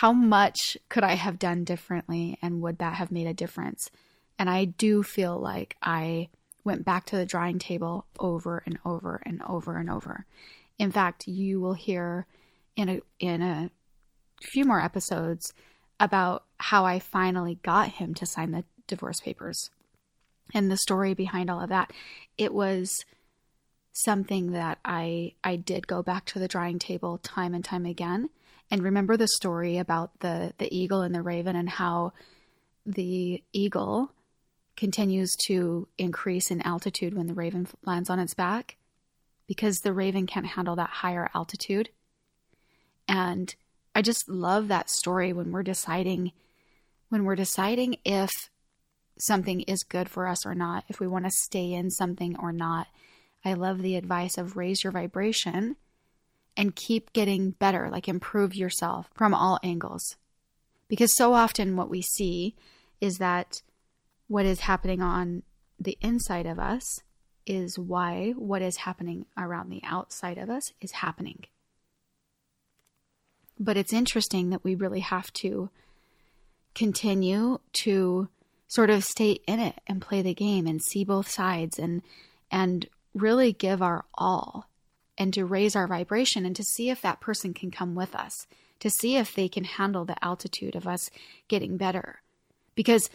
how 0.00 0.12
much 0.12 0.76
could 0.90 1.04
I 1.04 1.14
have 1.14 1.38
done 1.38 1.64
differently 1.64 2.38
and 2.42 2.60
would 2.60 2.76
that 2.80 2.96
have 2.96 3.10
made 3.10 3.26
a 3.26 3.32
difference? 3.32 3.90
And 4.38 4.50
I 4.50 4.66
do 4.66 5.02
feel 5.02 5.38
like 5.38 5.74
I 5.80 6.28
went 6.64 6.84
back 6.84 7.06
to 7.06 7.16
the 7.16 7.24
drawing 7.24 7.58
table 7.58 8.04
over 8.20 8.62
and 8.66 8.78
over 8.84 9.22
and 9.24 9.40
over 9.48 9.78
and 9.78 9.88
over. 9.88 10.26
In 10.78 10.92
fact, 10.92 11.26
you 11.26 11.62
will 11.62 11.72
hear 11.72 12.26
in 12.76 12.90
a 12.90 13.00
in 13.18 13.40
a 13.40 13.70
few 14.42 14.66
more 14.66 14.82
episodes 14.82 15.54
about 15.98 16.44
how 16.58 16.84
I 16.84 16.98
finally 16.98 17.58
got 17.62 17.92
him 17.92 18.12
to 18.16 18.26
sign 18.26 18.50
the 18.50 18.64
divorce 18.86 19.20
papers 19.20 19.70
and 20.52 20.70
the 20.70 20.76
story 20.76 21.14
behind 21.14 21.48
all 21.48 21.62
of 21.62 21.70
that. 21.70 21.90
It 22.36 22.52
was 22.52 23.02
something 23.94 24.52
that 24.52 24.78
I 24.84 25.32
I 25.42 25.56
did 25.56 25.86
go 25.86 26.02
back 26.02 26.26
to 26.26 26.38
the 26.38 26.48
drawing 26.48 26.78
table 26.78 27.16
time 27.16 27.54
and 27.54 27.64
time 27.64 27.86
again 27.86 28.28
and 28.70 28.82
remember 28.82 29.16
the 29.16 29.28
story 29.28 29.78
about 29.78 30.20
the 30.20 30.52
the 30.58 30.74
eagle 30.74 31.02
and 31.02 31.14
the 31.14 31.22
raven 31.22 31.56
and 31.56 31.68
how 31.68 32.12
the 32.84 33.42
eagle 33.52 34.12
continues 34.76 35.34
to 35.46 35.88
increase 35.98 36.50
in 36.50 36.60
altitude 36.62 37.14
when 37.14 37.26
the 37.26 37.34
raven 37.34 37.66
lands 37.84 38.10
on 38.10 38.18
its 38.18 38.34
back 38.34 38.76
because 39.46 39.78
the 39.78 39.92
raven 39.92 40.26
can't 40.26 40.46
handle 40.46 40.76
that 40.76 40.90
higher 40.90 41.30
altitude. 41.34 41.88
And 43.08 43.54
I 43.94 44.02
just 44.02 44.28
love 44.28 44.68
that 44.68 44.90
story 44.90 45.32
when 45.32 45.52
we're 45.52 45.62
deciding 45.62 46.32
when 47.08 47.24
we're 47.24 47.36
deciding 47.36 47.96
if 48.04 48.30
something 49.18 49.62
is 49.62 49.84
good 49.84 50.08
for 50.08 50.26
us 50.26 50.44
or 50.44 50.54
not, 50.54 50.84
if 50.88 51.00
we 51.00 51.06
want 51.06 51.24
to 51.24 51.30
stay 51.30 51.72
in 51.72 51.90
something 51.90 52.36
or 52.38 52.52
not. 52.52 52.88
I 53.44 53.54
love 53.54 53.80
the 53.80 53.96
advice 53.96 54.36
of 54.36 54.56
raise 54.56 54.82
your 54.82 54.92
vibration 54.92 55.76
and 56.56 56.74
keep 56.74 57.12
getting 57.12 57.50
better, 57.52 57.88
like 57.90 58.08
improve 58.08 58.54
yourself 58.54 59.08
from 59.14 59.34
all 59.34 59.58
angles. 59.62 60.16
Because 60.88 61.14
so 61.16 61.34
often 61.34 61.76
what 61.76 61.90
we 61.90 62.02
see 62.02 62.54
is 63.00 63.18
that 63.18 63.62
what 64.28 64.46
is 64.46 64.60
happening 64.60 65.02
on 65.02 65.42
the 65.78 65.98
inside 66.00 66.46
of 66.46 66.58
us 66.58 67.00
is 67.46 67.78
why 67.78 68.32
what 68.36 68.62
is 68.62 68.78
happening 68.78 69.26
around 69.36 69.70
the 69.70 69.82
outside 69.84 70.38
of 70.38 70.50
us 70.50 70.62
is 70.80 70.92
happening. 70.92 71.44
But 73.58 73.76
it's 73.76 73.92
interesting 73.92 74.50
that 74.50 74.64
we 74.64 74.74
really 74.74 75.00
have 75.00 75.32
to 75.34 75.70
continue 76.74 77.58
to 77.72 78.28
sort 78.68 78.90
of 78.90 79.04
stay 79.04 79.38
in 79.46 79.60
it 79.60 79.80
and 79.86 80.02
play 80.02 80.22
the 80.22 80.34
game 80.34 80.66
and 80.66 80.82
see 80.82 81.04
both 81.04 81.28
sides 81.28 81.78
and 81.78 82.02
and 82.50 82.86
really 83.14 83.52
give 83.52 83.80
our 83.80 84.04
all 84.14 84.68
and 85.18 85.32
to 85.34 85.44
raise 85.44 85.74
our 85.74 85.86
vibration 85.86 86.44
and 86.44 86.54
to 86.56 86.62
see 86.62 86.90
if 86.90 87.00
that 87.02 87.20
person 87.20 87.54
can 87.54 87.70
come 87.70 87.94
with 87.94 88.14
us 88.14 88.46
to 88.78 88.90
see 88.90 89.16
if 89.16 89.34
they 89.34 89.48
can 89.48 89.64
handle 89.64 90.04
the 90.04 90.22
altitude 90.24 90.74
of 90.74 90.86
us 90.86 91.10
getting 91.48 91.76
better 91.76 92.20
because 92.74 93.08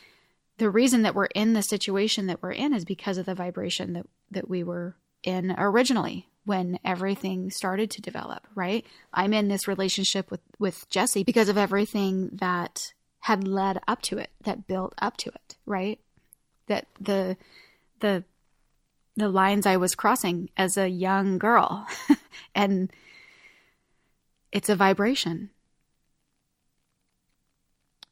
the 0.58 0.70
reason 0.70 1.02
that 1.04 1.16
we're 1.16 1.26
in 1.26 1.54
the 1.54 1.62
situation 1.62 2.28
that 2.28 2.42
we're 2.44 2.52
in 2.52 2.74
is 2.74 2.86
because 2.86 3.18
of 3.18 3.26
the 3.26 3.36
vibration 3.36 3.94
that 3.94 4.06
that 4.30 4.50
we 4.50 4.64
were 4.64 4.96
in 5.24 5.54
originally 5.58 6.28
when 6.46 6.80
everything 6.84 7.52
started 7.52 7.92
to 7.92 8.02
develop, 8.02 8.48
right? 8.56 8.86
I'm 9.14 9.34
in 9.34 9.48
this 9.48 9.68
relationship 9.68 10.32
with 10.32 10.42
with 10.60 10.90
Jesse 10.90 11.24
because 11.24 11.50
of 11.50 11.58
everything 11.58 12.30
that 12.34 12.94
had 13.22 13.48
led 13.48 13.80
up 13.88 14.02
to 14.02 14.18
it, 14.18 14.32
that 14.44 14.68
built 14.68 14.94
up 15.00 15.18
to 15.18 15.30
it, 15.30 15.56
right? 15.66 16.00
That 16.68 16.88
the 17.00 17.38
the 18.00 18.24
the 19.16 19.30
lines 19.30 19.66
I 19.66 19.78
was 19.78 19.96
crossing 19.96 20.50
as 20.56 20.78
a 20.78 20.88
young 20.88 21.38
girl 21.38 21.88
and 22.56 22.92
it's 24.52 24.70
a 24.70 24.76
vibration. 24.76 25.50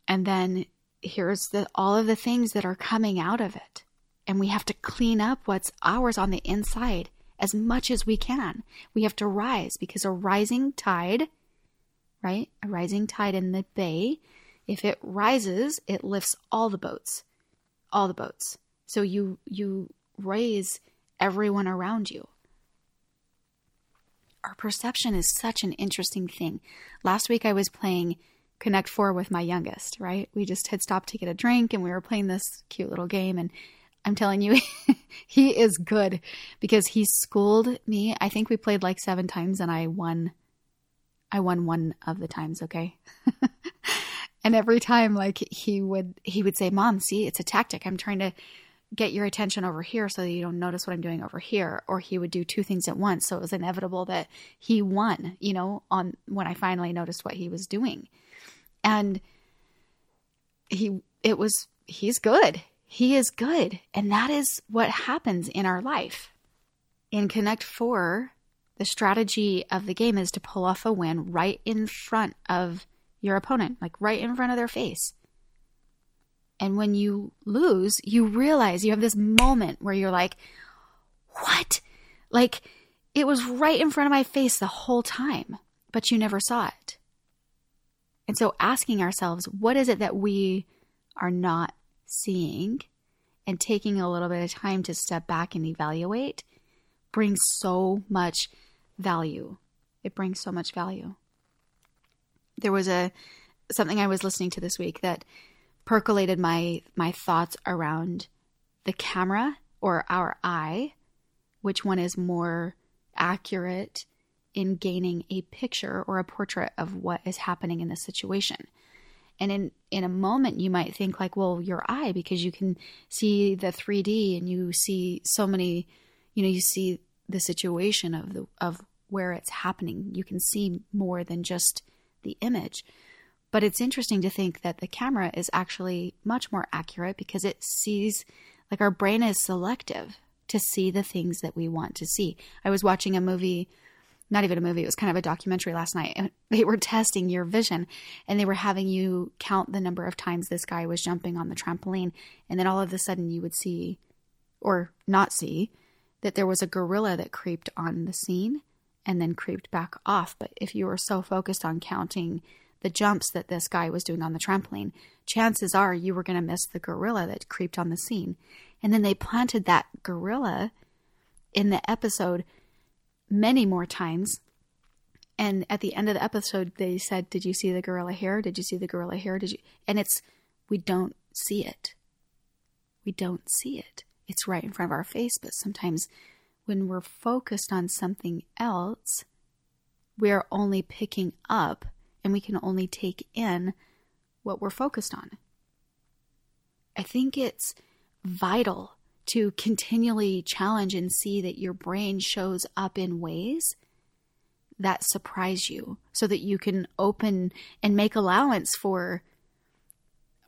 And 0.08 0.25
then 0.25 0.65
here's 1.01 1.50
the 1.50 1.68
all 1.75 1.96
of 1.96 2.08
the 2.08 2.15
things 2.15 2.51
that 2.53 2.65
are 2.65 2.75
coming 2.75 3.20
out 3.20 3.39
of 3.39 3.56
it 3.56 3.84
and 4.27 4.39
we 4.39 4.48
have 4.48 4.65
to 4.65 4.74
clean 4.75 5.20
up 5.22 5.39
what's 5.46 5.72
ours 5.82 6.18
on 6.18 6.29
the 6.29 6.41
inside 6.44 7.10
as 7.39 7.56
much 7.56 7.89
as 7.89 8.06
we 8.06 8.18
can. 8.18 8.62
We 8.94 9.01
have 9.03 9.15
to 9.15 9.27
rise 9.27 9.77
because 9.77 10.06
a 10.06 10.12
rising 10.12 10.74
tide, 10.74 11.29
right? 12.22 12.50
A 12.63 12.68
rising 12.68 13.08
tide 13.08 13.34
in 13.34 13.53
the 13.53 13.65
bay, 13.74 14.20
if 14.68 14.86
it 14.86 15.00
rises, 15.01 15.79
it 15.88 16.03
lifts 16.03 16.36
all 16.51 16.70
the 16.70 16.77
boats. 16.77 17.24
All 17.91 18.08
the 18.08 18.13
boats. 18.13 18.60
So 18.86 19.01
you 19.01 19.39
you 19.46 19.89
raise 20.26 20.80
everyone 21.20 21.68
around 21.68 22.10
you. 22.10 22.28
Our 24.44 24.56
perception 24.56 25.16
is 25.16 25.36
such 25.36 25.64
an 25.64 25.74
interesting 25.74 26.28
thing. 26.28 26.62
Last 27.04 27.30
week 27.30 27.46
I 27.46 27.54
was 27.54 27.70
playing 27.70 28.16
Connect 28.60 28.90
Four 28.90 29.14
with 29.14 29.32
my 29.32 29.42
youngest, 29.42 29.98
right? 30.00 30.30
We 30.34 30.46
just 30.46 30.68
had 30.70 30.82
stopped 30.82 31.10
to 31.10 31.18
get 31.18 31.30
a 31.30 31.34
drink 31.34 31.74
and 31.74 31.84
we 31.84 31.90
were 31.90 32.02
playing 32.02 32.28
this 32.28 32.64
cute 32.70 32.90
little 32.90 33.08
game 33.08 33.38
and 33.38 33.52
I'm 34.06 34.16
telling 34.16 34.42
you, 34.42 34.60
he 35.28 35.58
is 35.58 35.78
good 35.78 36.22
because 36.60 36.88
he 36.88 37.06
schooled 37.06 37.78
me. 37.86 38.16
I 38.20 38.30
think 38.30 38.50
we 38.50 38.58
played 38.58 38.82
like 38.84 39.00
seven 39.00 39.28
times 39.28 39.60
and 39.60 39.70
I 39.70 39.88
won. 39.88 40.32
I 41.32 41.42
won 41.42 41.66
one 41.66 41.94
of 42.08 42.20
the 42.20 42.28
times, 42.28 42.64
okay? 42.64 42.96
and 44.44 44.56
every 44.56 44.80
time 44.80 45.14
like 45.14 45.38
he 45.52 45.82
would 45.82 46.16
he 46.24 46.42
would 46.42 46.58
say, 46.58 46.70
"Mom, 46.70 47.00
see, 47.00 47.28
it's 47.28 47.40
a 47.40 47.44
tactic. 47.44 47.86
I'm 47.86 47.98
trying 47.98 48.20
to 48.20 48.34
get 48.96 49.13
your 49.13 49.25
attention 49.25 49.63
over 49.63 49.81
here 49.81 50.10
so 50.10 50.22
that 50.22 50.31
you 50.31 50.41
don't 50.41 50.60
notice 50.60 50.86
what 50.86 50.93
I'm 50.93 51.01
doing 51.01 51.24
over 51.24 51.39
here." 51.39 51.84
Or 51.88 52.00
he 52.00 52.17
would 52.17 52.31
do 52.31 52.43
two 52.43 52.63
things 52.63 52.88
at 52.88 52.98
once, 52.98 53.27
so 53.27 53.38
it 53.38 53.41
was 53.41 53.53
inevitable 53.53 54.05
that 54.05 54.27
he 54.58 54.81
won, 54.81 55.38
you 55.39 55.53
know, 55.53 55.84
on 55.91 56.15
when 56.27 56.48
I 56.48 56.53
finally 56.53 56.93
noticed 56.93 57.25
what 57.25 57.36
he 57.36 57.50
was 57.50 57.67
doing. 57.67 58.08
And 58.84 59.22
he 60.69 61.01
it 61.24 61.38
was 61.38 61.67
he's 61.86 62.19
good 62.19 62.62
he 62.91 63.15
is 63.15 63.29
good. 63.29 63.79
And 63.93 64.12
that 64.12 64.31
is 64.31 64.63
what 64.67 64.89
happens 64.89 65.48
in 65.48 65.67
our 65.67 65.79
life. 65.79 66.34
In 67.12 67.27
Connect 67.27 67.62
4, 67.62 68.31
the 68.77 68.86
strategy 68.86 69.63
of 69.69 69.86
the 69.86 69.93
game 69.93 70.17
is 70.17 70.31
to 70.31 70.39
pull 70.39 70.65
off 70.65 70.88
a 70.88 70.91
win 70.91 71.31
right 71.31 71.62
in 71.65 71.86
front 71.86 72.36
of 72.50 72.88
your 73.22 73.36
opponent, 73.36 73.77
like 73.79 73.93
right 74.00 74.19
in 74.19 74.36
front 74.36 74.51
of 74.51 74.58
their 74.58 74.67
face. 74.67 75.13
And 76.60 76.75
when 76.75 76.94
you 76.94 77.32
lose, 77.46 78.01
you 78.04 78.25
realize 78.25 78.84
you 78.84 78.92
have 78.92 79.01
this 79.01 79.16
moment 79.16 79.82
where 79.82 79.94
you're 79.94 80.12
like, 80.12 80.36
what? 81.28 81.82
Like, 82.30 82.62
it 83.16 83.25
was 83.25 83.46
right 83.46 83.80
in 83.80 83.92
front 83.92 84.08
of 84.08 84.12
my 84.12 84.24
face 84.24 84.60
the 84.60 84.68
whole 84.68 85.01
time, 85.04 85.58
but 85.92 86.12
you 86.12 86.18
never 86.18 86.39
saw 86.39 86.68
it. 86.68 86.98
And 88.28 88.38
so 88.38 88.56
asking 88.60 89.01
ourselves, 89.01 89.46
what 89.46 89.78
is 89.78 89.89
it 89.89 90.00
that 90.00 90.16
we 90.16 90.66
are 91.16 91.32
not 91.32 91.74
seeing 92.06 92.82
and 93.48 93.60
taking 93.60 94.00
a 94.00 94.12
little 94.12 94.30
bit 94.30 94.44
of 94.44 94.51
time 94.51 94.84
to 94.84 94.94
step 94.94 95.25
back 95.25 95.56
and 95.56 95.66
evaluate 95.66 96.44
brings 97.12 97.39
so 97.44 98.04
much 98.10 98.50
value. 99.00 99.58
It 100.04 100.13
brings 100.13 100.39
so 100.39 100.51
much 100.51 100.72
value. 100.74 101.16
There 102.58 102.72
was 102.72 102.88
a 102.88 103.12
something 103.72 104.00
I 104.00 104.08
was 104.08 104.24
listening 104.24 104.50
to 104.51 104.62
this 104.62 104.78
week 104.78 105.01
that 105.01 105.25
percolated 105.89 106.38
my 106.38 106.79
my 106.96 107.12
thoughts 107.12 107.58
around 107.65 108.27
the 108.86 108.93
camera 108.93 109.58
or 109.81 110.05
our 110.08 110.38
eye, 110.43 110.93
which 111.62 111.84
one 111.84 111.98
is 111.98 112.15
more 112.15 112.75
accurate 113.15 114.05
in 114.53 114.75
gaining 114.75 115.24
a 115.31 115.41
picture 115.41 116.03
or 116.05 116.19
a 116.19 116.24
portrait 116.24 116.72
of 116.77 116.93
what 116.93 117.22
is 117.25 117.38
happening 117.38 117.79
in 117.79 117.88
the 117.88 117.96
situation. 117.96 118.67
And 119.39 119.51
in, 119.51 119.72
in 119.89 120.03
a 120.03 120.10
moment, 120.10 120.60
you 120.60 120.69
might 120.69 120.96
think 120.96 121.19
like, 121.19 121.36
well, 121.36 121.60
your 121.60 121.84
eye, 121.89 122.12
because 122.12 122.46
you 122.46 122.51
can 122.51 122.77
see 123.08 123.55
the 123.55 123.67
3D 123.67 124.38
and 124.38 124.48
you 124.48 124.72
see 124.72 125.22
so 125.25 125.48
many, 125.48 125.88
you 126.36 126.43
know, 126.43 126.50
you 126.50 126.62
see 126.62 127.00
the 127.27 127.39
situation 127.39 128.14
of 128.14 128.33
the, 128.33 128.46
of 128.61 128.85
where 129.07 129.31
it's 129.31 129.50
happening. 129.50 130.11
You 130.14 130.24
can 130.24 130.40
see 130.40 130.81
more 130.94 131.24
than 131.24 131.42
just 131.42 131.81
the 132.22 132.37
image. 132.42 132.85
But 133.51 133.64
it's 133.64 133.81
interesting 133.81 134.22
to 134.22 134.29
think 134.29 134.62
that 134.62 134.77
the 134.77 134.88
camera 134.88 135.31
is 135.33 135.50
actually 135.53 136.14
much 136.24 136.51
more 136.51 136.68
accurate 136.72 137.18
because 137.18 137.44
it 137.44 137.64
sees, 137.64 138.24
like, 138.70 138.81
our 138.81 138.92
brain 138.92 139.24
is 139.24 139.44
selective 139.44 140.18
to 140.50 140.59
see 140.59 140.92
the 140.92 141.03
things 141.03 141.40
that 141.42 141.55
we 141.55 141.68
want 141.68 141.96
to 141.96 142.05
see. 142.05 142.38
I 142.64 142.70
was 142.70 142.83
watching 142.83 143.16
a 143.16 143.22
movie 143.22 143.68
not 144.29 144.44
even 144.44 144.57
a 144.57 144.62
movie, 144.62 144.83
it 144.83 144.88
was 144.88 144.96
kind 144.96 145.09
of 145.09 145.16
a 145.16 145.22
documentary 145.22 145.74
last 145.74 145.96
night. 145.96 146.14
And 146.16 146.31
they 146.50 146.64
were 146.64 146.77
testing 146.77 147.29
your 147.29 147.46
vision 147.46 147.88
and 148.27 148.40
they 148.40 148.46
were 148.46 148.53
having 148.53 148.88
you 148.88 149.31
count 149.40 149.72
the 149.72 149.81
number 149.81 150.05
of 150.05 150.18
times 150.18 150.48
this 150.48 150.66
guy 150.66 150.85
was 150.85 151.01
jumping 151.01 151.38
on 151.38 151.50
the 151.50 151.55
trampoline. 151.55 152.12
And 152.50 152.59
then 152.59 152.68
all 152.68 152.79
of 152.79 152.94
a 152.94 152.98
sudden 152.98 153.31
you 153.31 153.42
would 153.42 153.55
see, 153.55 153.98
or 154.62 154.92
not 155.07 155.33
see, 155.33 155.72
that 156.22 156.35
there 156.35 156.48
was 156.48 156.62
a 156.62 156.68
gorilla 156.68 157.16
that 157.18 157.31
creeped 157.31 157.70
on 157.77 158.05
the 158.05 158.14
scene 158.14 158.62
and 159.05 159.22
then 159.22 159.33
creeped 159.33 159.72
back 159.72 159.96
off. 160.05 160.35
But 160.38 160.51
if 160.59 160.75
you 160.75 160.85
were 160.85 160.98
so 160.98 161.22
focused 161.22 161.64
on 161.66 161.79
counting 161.79 162.42
the 162.81 162.89
jumps 162.89 163.31
that 163.31 163.48
this 163.48 163.68
guy 163.68 163.89
was 163.89 164.03
doing 164.03 164.22
on 164.22 164.33
the 164.33 164.39
trampoline, 164.39 164.92
chances 165.25 165.75
are 165.75 165.94
you 165.94 166.13
were 166.13 166.24
going 166.24 166.39
to 166.39 166.46
miss 166.46 166.65
the 166.65 166.79
gorilla 166.79 167.27
that 167.27 167.50
creeped 167.50 167.77
on 167.77 167.89
the 167.89 167.98
scene. 167.98 168.37
And 168.81 168.94
then 168.94 169.01
they 169.01 169.13
planted 169.13 169.65
that 169.65 169.87
gorilla 170.03 170.72
in 171.53 171.70
the 171.70 171.87
episode 171.89 172.46
many 173.29 173.65
more 173.65 173.85
times. 173.85 174.39
And 175.37 175.65
at 175.70 175.81
the 175.81 175.94
end 175.96 176.09
of 176.09 176.15
the 176.15 176.24
episode, 176.24 176.74
they 176.77 176.98
said, 176.98 177.29
Did 177.29 177.46
you 177.46 177.53
see 177.53 177.72
the 177.72 177.81
gorilla 177.81 178.13
here? 178.13 178.42
Did 178.42 178.57
you 178.57 178.63
see 178.63 178.77
the 178.77 178.87
gorilla 178.87 179.15
here? 179.15 179.39
Did 179.39 179.51
you? 179.51 179.57
And 179.87 180.00
it's, 180.00 180.22
we 180.70 180.77
don't 180.77 181.15
see 181.33 181.65
it. 181.65 181.96
We 183.05 183.11
don't 183.11 183.50
see 183.50 183.79
it. 183.79 184.03
It's 184.27 184.48
right 184.48 184.63
in 184.63 184.72
front 184.72 184.92
of 184.92 184.94
our 184.94 185.03
face. 185.03 185.37
But 185.42 185.53
sometimes 185.53 186.07
when 186.65 186.87
we're 186.87 187.01
focused 187.01 187.72
on 187.72 187.87
something 187.89 188.44
else, 188.57 189.24
we're 190.18 190.46
only 190.51 190.81
picking 190.81 191.33
up 191.50 191.85
and 192.29 192.33
we 192.33 192.39
can 192.39 192.59
only 192.61 192.85
take 192.85 193.27
in 193.33 193.74
what 194.44 194.61
we're 194.61 194.70
focused 194.70 195.15
on. 195.15 195.31
I 196.96 197.01
think 197.01 197.39
it's 197.39 197.74
vital 198.24 198.98
to 199.31 199.50
continually 199.57 200.44
challenge 200.44 200.94
and 200.94 201.11
see 201.11 201.42
that 201.42 201.57
your 201.57 201.74
brain 201.74 202.20
shows 202.20 202.68
up 202.77 203.00
in 203.00 203.20
ways 203.20 203.75
that 204.77 205.03
surprise 205.03 205.72
you 205.72 205.98
so 206.13 206.27
that 206.27 206.39
you 206.39 206.59
can 206.59 206.87
open 207.00 207.51
and 207.81 207.96
make 207.96 208.15
allowance 208.15 208.75
for 208.79 209.24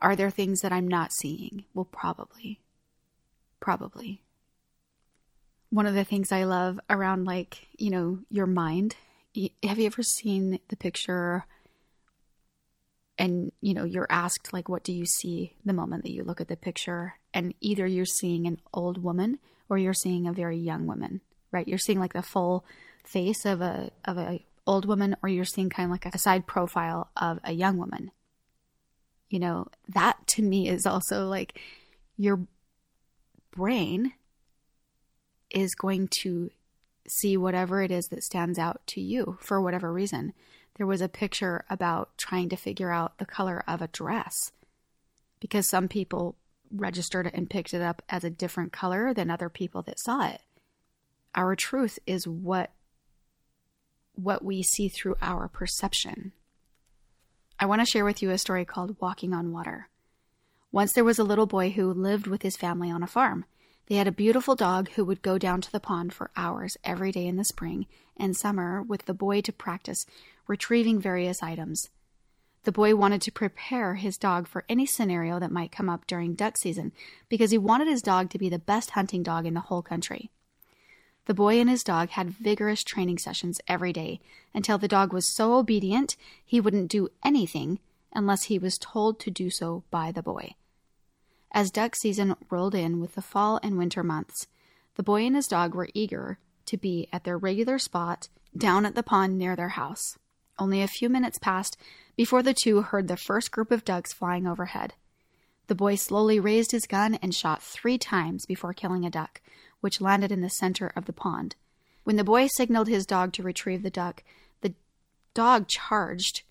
are 0.00 0.14
there 0.14 0.30
things 0.30 0.60
that 0.60 0.72
I'm 0.72 0.86
not 0.86 1.12
seeing? 1.12 1.64
Well, 1.74 1.84
probably. 1.84 2.60
Probably. 3.58 4.22
One 5.70 5.86
of 5.86 5.94
the 5.94 6.04
things 6.04 6.30
I 6.30 6.44
love 6.44 6.78
around, 6.88 7.24
like, 7.24 7.66
you 7.76 7.90
know, 7.90 8.20
your 8.30 8.46
mind. 8.46 8.94
Have 9.62 9.78
you 9.78 9.86
ever 9.86 10.02
seen 10.02 10.60
the 10.68 10.76
picture 10.76 11.44
and 13.22 13.52
you 13.62 13.72
know 13.72 13.84
you're 13.84 14.06
asked 14.10 14.52
like 14.52 14.68
what 14.68 14.84
do 14.84 14.92
you 14.92 15.06
see 15.06 15.54
the 15.64 15.72
moment 15.72 16.02
that 16.02 16.12
you 16.12 16.24
look 16.24 16.42
at 16.42 16.48
the 16.48 16.56
picture? 16.56 17.14
And 17.32 17.54
either 17.62 17.86
you're 17.86 18.04
seeing 18.04 18.46
an 18.46 18.60
old 18.74 19.02
woman 19.02 19.38
or 19.70 19.78
you're 19.78 19.94
seeing 19.94 20.26
a 20.26 20.32
very 20.32 20.58
young 20.58 20.86
woman 20.86 21.22
right? 21.52 21.68
You're 21.68 21.78
seeing 21.78 22.00
like 22.00 22.14
the 22.14 22.22
full 22.22 22.64
face 23.04 23.44
of 23.44 23.60
a 23.60 23.90
of 24.04 24.18
a 24.18 24.44
old 24.66 24.86
woman 24.86 25.16
or 25.22 25.28
you're 25.28 25.44
seeing 25.44 25.70
kind 25.70 25.86
of 25.86 25.90
like 25.90 26.06
a 26.06 26.18
side 26.18 26.46
profile 26.46 27.10
of 27.16 27.38
a 27.44 27.52
young 27.52 27.76
woman. 27.76 28.10
You 29.28 29.38
know 29.38 29.68
that 29.88 30.26
to 30.28 30.42
me 30.42 30.68
is 30.68 30.86
also 30.86 31.28
like 31.28 31.60
your 32.16 32.40
brain 33.54 34.14
is 35.50 35.74
going 35.74 36.08
to 36.22 36.50
see 37.06 37.36
whatever 37.36 37.82
it 37.82 37.90
is 37.90 38.06
that 38.06 38.22
stands 38.22 38.58
out 38.58 38.80
to 38.86 39.00
you 39.00 39.36
for 39.40 39.60
whatever 39.60 39.92
reason 39.92 40.32
there 40.76 40.86
was 40.86 41.00
a 41.00 41.08
picture 41.08 41.64
about 41.68 42.16
trying 42.16 42.48
to 42.48 42.56
figure 42.56 42.90
out 42.90 43.18
the 43.18 43.26
color 43.26 43.62
of 43.66 43.82
a 43.82 43.88
dress 43.88 44.52
because 45.40 45.68
some 45.68 45.88
people 45.88 46.36
registered 46.74 47.26
it 47.26 47.34
and 47.34 47.50
picked 47.50 47.74
it 47.74 47.82
up 47.82 48.02
as 48.08 48.24
a 48.24 48.30
different 48.30 48.72
color 48.72 49.12
than 49.12 49.30
other 49.30 49.48
people 49.48 49.82
that 49.82 50.00
saw 50.00 50.26
it. 50.26 50.40
Our 51.34 51.54
truth 51.56 51.98
is 52.06 52.26
what 52.26 52.70
what 54.14 54.44
we 54.44 54.62
see 54.62 54.88
through 54.88 55.16
our 55.22 55.48
perception. 55.48 56.32
I 57.58 57.66
want 57.66 57.80
to 57.80 57.86
share 57.86 58.04
with 58.04 58.22
you 58.22 58.30
a 58.30 58.38
story 58.38 58.64
called 58.64 58.96
Walking 59.00 59.32
on 59.32 59.52
Water. 59.52 59.88
Once 60.70 60.92
there 60.92 61.04
was 61.04 61.18
a 61.18 61.24
little 61.24 61.46
boy 61.46 61.70
who 61.70 61.92
lived 61.92 62.26
with 62.26 62.42
his 62.42 62.56
family 62.56 62.90
on 62.90 63.02
a 63.02 63.06
farm. 63.06 63.44
They 63.86 63.96
had 63.96 64.06
a 64.06 64.12
beautiful 64.12 64.54
dog 64.54 64.90
who 64.90 65.04
would 65.04 65.22
go 65.22 65.38
down 65.38 65.60
to 65.62 65.72
the 65.72 65.80
pond 65.80 66.12
for 66.12 66.30
hours 66.36 66.76
every 66.84 67.12
day 67.12 67.26
in 67.26 67.36
the 67.36 67.44
spring 67.44 67.86
and 68.16 68.36
summer 68.36 68.82
with 68.82 69.06
the 69.06 69.14
boy 69.14 69.40
to 69.42 69.52
practice 69.52 70.06
retrieving 70.46 71.00
various 71.00 71.42
items. 71.42 71.90
The 72.64 72.72
boy 72.72 72.94
wanted 72.94 73.20
to 73.22 73.32
prepare 73.32 73.96
his 73.96 74.16
dog 74.16 74.46
for 74.46 74.64
any 74.68 74.86
scenario 74.86 75.40
that 75.40 75.50
might 75.50 75.72
come 75.72 75.88
up 75.88 76.06
during 76.06 76.34
duck 76.34 76.56
season 76.56 76.92
because 77.28 77.50
he 77.50 77.58
wanted 77.58 77.88
his 77.88 78.02
dog 78.02 78.30
to 78.30 78.38
be 78.38 78.48
the 78.48 78.58
best 78.58 78.90
hunting 78.90 79.24
dog 79.24 79.46
in 79.46 79.54
the 79.54 79.60
whole 79.60 79.82
country. 79.82 80.30
The 81.26 81.34
boy 81.34 81.60
and 81.60 81.68
his 81.68 81.84
dog 81.84 82.10
had 82.10 82.30
vigorous 82.30 82.84
training 82.84 83.18
sessions 83.18 83.60
every 83.66 83.92
day 83.92 84.20
until 84.54 84.78
the 84.78 84.88
dog 84.88 85.12
was 85.12 85.26
so 85.26 85.54
obedient 85.54 86.16
he 86.44 86.60
wouldn't 86.60 86.90
do 86.90 87.08
anything 87.24 87.80
unless 88.12 88.44
he 88.44 88.58
was 88.58 88.78
told 88.78 89.18
to 89.20 89.30
do 89.30 89.50
so 89.50 89.82
by 89.90 90.12
the 90.12 90.22
boy. 90.22 90.54
As 91.54 91.70
duck 91.70 91.94
season 91.94 92.34
rolled 92.48 92.74
in 92.74 92.98
with 92.98 93.14
the 93.14 93.20
fall 93.20 93.60
and 93.62 93.76
winter 93.76 94.02
months, 94.02 94.46
the 94.94 95.02
boy 95.02 95.26
and 95.26 95.36
his 95.36 95.46
dog 95.46 95.74
were 95.74 95.90
eager 95.92 96.38
to 96.64 96.78
be 96.78 97.08
at 97.12 97.24
their 97.24 97.36
regular 97.36 97.78
spot 97.78 98.28
down 98.56 98.86
at 98.86 98.94
the 98.94 99.02
pond 99.02 99.36
near 99.36 99.54
their 99.54 99.70
house. 99.70 100.16
Only 100.58 100.80
a 100.80 100.88
few 100.88 101.10
minutes 101.10 101.38
passed 101.38 101.76
before 102.16 102.42
the 102.42 102.54
two 102.54 102.80
heard 102.80 103.06
the 103.06 103.18
first 103.18 103.50
group 103.50 103.70
of 103.70 103.84
ducks 103.84 104.14
flying 104.14 104.46
overhead. 104.46 104.94
The 105.66 105.74
boy 105.74 105.96
slowly 105.96 106.40
raised 106.40 106.72
his 106.72 106.86
gun 106.86 107.16
and 107.16 107.34
shot 107.34 107.62
three 107.62 107.98
times 107.98 108.46
before 108.46 108.72
killing 108.72 109.04
a 109.04 109.10
duck, 109.10 109.42
which 109.80 110.00
landed 110.00 110.32
in 110.32 110.40
the 110.40 110.50
center 110.50 110.90
of 110.96 111.04
the 111.04 111.12
pond. 111.12 111.56
When 112.04 112.16
the 112.16 112.24
boy 112.24 112.46
signaled 112.46 112.88
his 112.88 113.06
dog 113.06 113.32
to 113.34 113.42
retrieve 113.42 113.82
the 113.82 113.90
duck, 113.90 114.24
the 114.62 114.74
dog 115.34 115.68
charged 115.68 116.42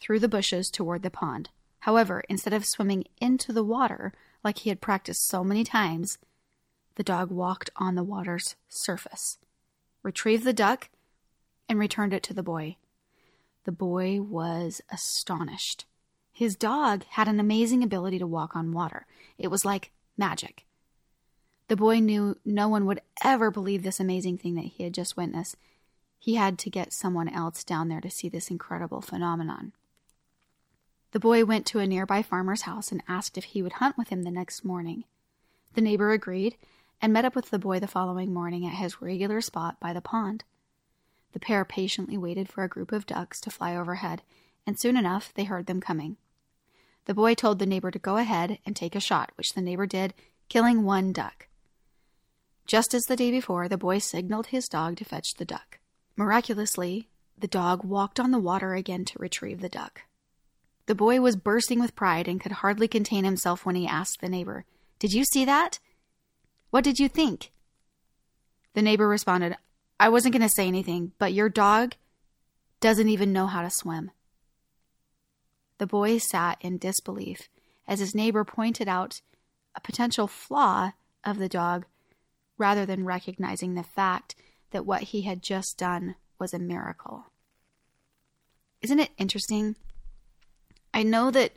through 0.00 0.20
the 0.20 0.28
bushes 0.28 0.68
toward 0.68 1.02
the 1.02 1.10
pond. 1.10 1.48
However, 1.80 2.22
instead 2.28 2.52
of 2.52 2.64
swimming 2.66 3.04
into 3.20 3.52
the 3.52 3.64
water 3.64 4.12
like 4.44 4.58
he 4.58 4.68
had 4.68 4.80
practiced 4.80 5.26
so 5.26 5.44
many 5.44 5.64
times, 5.64 6.18
the 6.96 7.02
dog 7.02 7.30
walked 7.30 7.70
on 7.76 7.94
the 7.94 8.02
water's 8.02 8.56
surface, 8.68 9.38
retrieved 10.02 10.44
the 10.44 10.52
duck, 10.52 10.88
and 11.68 11.78
returned 11.78 12.12
it 12.12 12.22
to 12.24 12.34
the 12.34 12.42
boy. 12.42 12.76
The 13.64 13.72
boy 13.72 14.20
was 14.20 14.80
astonished. 14.90 15.86
His 16.32 16.56
dog 16.56 17.04
had 17.10 17.28
an 17.28 17.38
amazing 17.38 17.82
ability 17.82 18.18
to 18.18 18.26
walk 18.26 18.56
on 18.56 18.72
water. 18.72 19.06
It 19.38 19.48
was 19.48 19.64
like 19.64 19.92
magic. 20.16 20.64
The 21.68 21.76
boy 21.76 22.00
knew 22.00 22.36
no 22.44 22.68
one 22.68 22.86
would 22.86 23.00
ever 23.24 23.50
believe 23.50 23.82
this 23.82 24.00
amazing 24.00 24.38
thing 24.38 24.54
that 24.56 24.64
he 24.64 24.84
had 24.84 24.94
just 24.94 25.16
witnessed. 25.16 25.56
He 26.18 26.34
had 26.34 26.58
to 26.60 26.70
get 26.70 26.92
someone 26.92 27.28
else 27.28 27.64
down 27.64 27.88
there 27.88 28.00
to 28.00 28.10
see 28.10 28.28
this 28.28 28.50
incredible 28.50 29.00
phenomenon. 29.00 29.72
The 31.12 31.20
boy 31.20 31.44
went 31.44 31.66
to 31.66 31.78
a 31.78 31.86
nearby 31.86 32.22
farmer's 32.22 32.62
house 32.62 32.90
and 32.90 33.02
asked 33.06 33.38
if 33.38 33.44
he 33.44 33.62
would 33.62 33.74
hunt 33.74 33.96
with 33.98 34.08
him 34.08 34.22
the 34.22 34.30
next 34.30 34.64
morning. 34.64 35.04
The 35.74 35.82
neighbor 35.82 36.10
agreed 36.10 36.56
and 37.02 37.12
met 37.12 37.26
up 37.26 37.34
with 37.34 37.50
the 37.50 37.58
boy 37.58 37.80
the 37.80 37.86
following 37.86 38.32
morning 38.32 38.66
at 38.66 38.74
his 38.74 39.02
regular 39.02 39.40
spot 39.42 39.78
by 39.78 39.92
the 39.92 40.00
pond. 40.00 40.44
The 41.32 41.40
pair 41.40 41.64
patiently 41.64 42.16
waited 42.16 42.48
for 42.48 42.64
a 42.64 42.68
group 42.68 42.92
of 42.92 43.06
ducks 43.06 43.40
to 43.42 43.50
fly 43.50 43.76
overhead, 43.76 44.22
and 44.66 44.78
soon 44.78 44.96
enough 44.96 45.34
they 45.34 45.44
heard 45.44 45.66
them 45.66 45.80
coming. 45.80 46.16
The 47.04 47.14
boy 47.14 47.34
told 47.34 47.58
the 47.58 47.66
neighbor 47.66 47.90
to 47.90 47.98
go 47.98 48.16
ahead 48.16 48.58
and 48.64 48.74
take 48.74 48.94
a 48.94 49.00
shot, 49.00 49.32
which 49.34 49.52
the 49.52 49.60
neighbor 49.60 49.86
did, 49.86 50.14
killing 50.48 50.84
one 50.84 51.12
duck. 51.12 51.48
Just 52.66 52.94
as 52.94 53.02
the 53.02 53.16
day 53.16 53.30
before, 53.30 53.68
the 53.68 53.76
boy 53.76 53.98
signaled 53.98 54.46
his 54.46 54.68
dog 54.68 54.96
to 54.96 55.04
fetch 55.04 55.34
the 55.34 55.44
duck. 55.44 55.78
Miraculously, 56.16 57.08
the 57.36 57.48
dog 57.48 57.84
walked 57.84 58.20
on 58.20 58.30
the 58.30 58.38
water 58.38 58.74
again 58.74 59.04
to 59.04 59.18
retrieve 59.18 59.60
the 59.60 59.68
duck. 59.68 60.02
The 60.92 60.96
boy 60.96 61.22
was 61.22 61.36
bursting 61.36 61.80
with 61.80 61.96
pride 61.96 62.28
and 62.28 62.38
could 62.38 62.52
hardly 62.52 62.86
contain 62.86 63.24
himself 63.24 63.64
when 63.64 63.76
he 63.76 63.86
asked 63.86 64.20
the 64.20 64.28
neighbor, 64.28 64.66
Did 64.98 65.14
you 65.14 65.24
see 65.24 65.42
that? 65.46 65.78
What 66.68 66.84
did 66.84 66.98
you 66.98 67.08
think? 67.08 67.50
The 68.74 68.82
neighbor 68.82 69.08
responded, 69.08 69.56
I 69.98 70.10
wasn't 70.10 70.34
going 70.34 70.46
to 70.46 70.50
say 70.54 70.68
anything, 70.68 71.12
but 71.18 71.32
your 71.32 71.48
dog 71.48 71.94
doesn't 72.80 73.08
even 73.08 73.32
know 73.32 73.46
how 73.46 73.62
to 73.62 73.70
swim. 73.70 74.10
The 75.78 75.86
boy 75.86 76.18
sat 76.18 76.58
in 76.60 76.76
disbelief 76.76 77.48
as 77.88 78.00
his 78.00 78.14
neighbor 78.14 78.44
pointed 78.44 78.86
out 78.86 79.22
a 79.74 79.80
potential 79.80 80.26
flaw 80.26 80.92
of 81.24 81.38
the 81.38 81.48
dog 81.48 81.86
rather 82.58 82.84
than 82.84 83.06
recognizing 83.06 83.76
the 83.76 83.82
fact 83.82 84.34
that 84.72 84.84
what 84.84 85.04
he 85.04 85.22
had 85.22 85.42
just 85.42 85.78
done 85.78 86.16
was 86.38 86.52
a 86.52 86.58
miracle. 86.58 87.32
Isn't 88.82 89.00
it 89.00 89.12
interesting? 89.16 89.76
I 90.94 91.02
know 91.02 91.30
that 91.30 91.52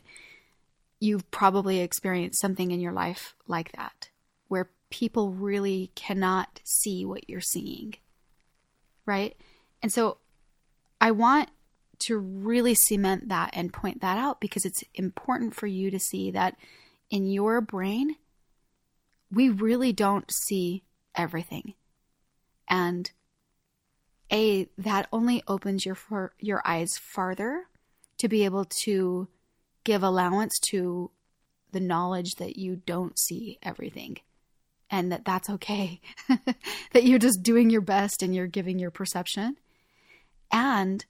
you've 1.00 1.30
probably 1.32 1.80
experienced 1.80 2.40
something 2.40 2.72
in 2.72 2.80
your 2.80 2.94
life 2.94 3.36
like 3.48 3.72
that, 3.74 4.10
where 4.48 4.70
people 4.90 5.32
really 5.32 5.92
cannot 5.96 6.62
see 6.64 7.06
what 7.06 7.30
you're 7.30 7.42
seeing. 7.42 7.96
Right? 9.06 9.36
And 9.82 9.92
so 9.92 10.18
I 11.00 11.12
want 11.12 11.50
to 12.00 12.18
really 12.18 12.76
cement 12.76 13.30
that 13.30 13.52
and 13.54 13.72
point 13.72 14.02
that 14.02 14.18
out 14.18 14.42
because 14.42 14.66
it's 14.66 14.84
important 14.94 15.56
for 15.56 15.68
you 15.68 15.92
to 15.92 16.00
see 16.00 16.32
that 16.32 16.56
in 17.10 17.28
your 17.28 17.62
brain, 17.62 18.16
we 19.32 19.50
really 19.50 19.94
don't 19.94 20.32
see 20.32 20.84
everything. 21.14 21.74
And 22.68 23.12
a 24.32 24.68
that 24.78 25.08
only 25.14 25.44
opens 25.48 25.86
your 25.86 25.96
for, 25.96 26.34
your 26.40 26.62
eyes 26.66 26.98
farther 26.98 27.68
to 28.18 28.28
be 28.28 28.46
able 28.46 28.66
to 28.84 29.28
give 29.84 30.04
allowance 30.04 30.58
to 30.60 31.12
the 31.72 31.80
knowledge 31.80 32.36
that 32.36 32.58
you 32.58 32.78
don't 32.86 33.20
see 33.20 33.60
everything 33.62 34.18
and 34.90 35.12
that 35.12 35.26
that's 35.26 35.50
okay 35.50 36.00
that 36.94 37.04
you're 37.04 37.20
just 37.20 37.44
doing 37.44 37.70
your 37.70 37.82
best 37.82 38.24
and 38.24 38.34
you're 38.34 38.48
giving 38.48 38.80
your 38.80 38.92
perception 38.92 39.58
and 40.52 41.06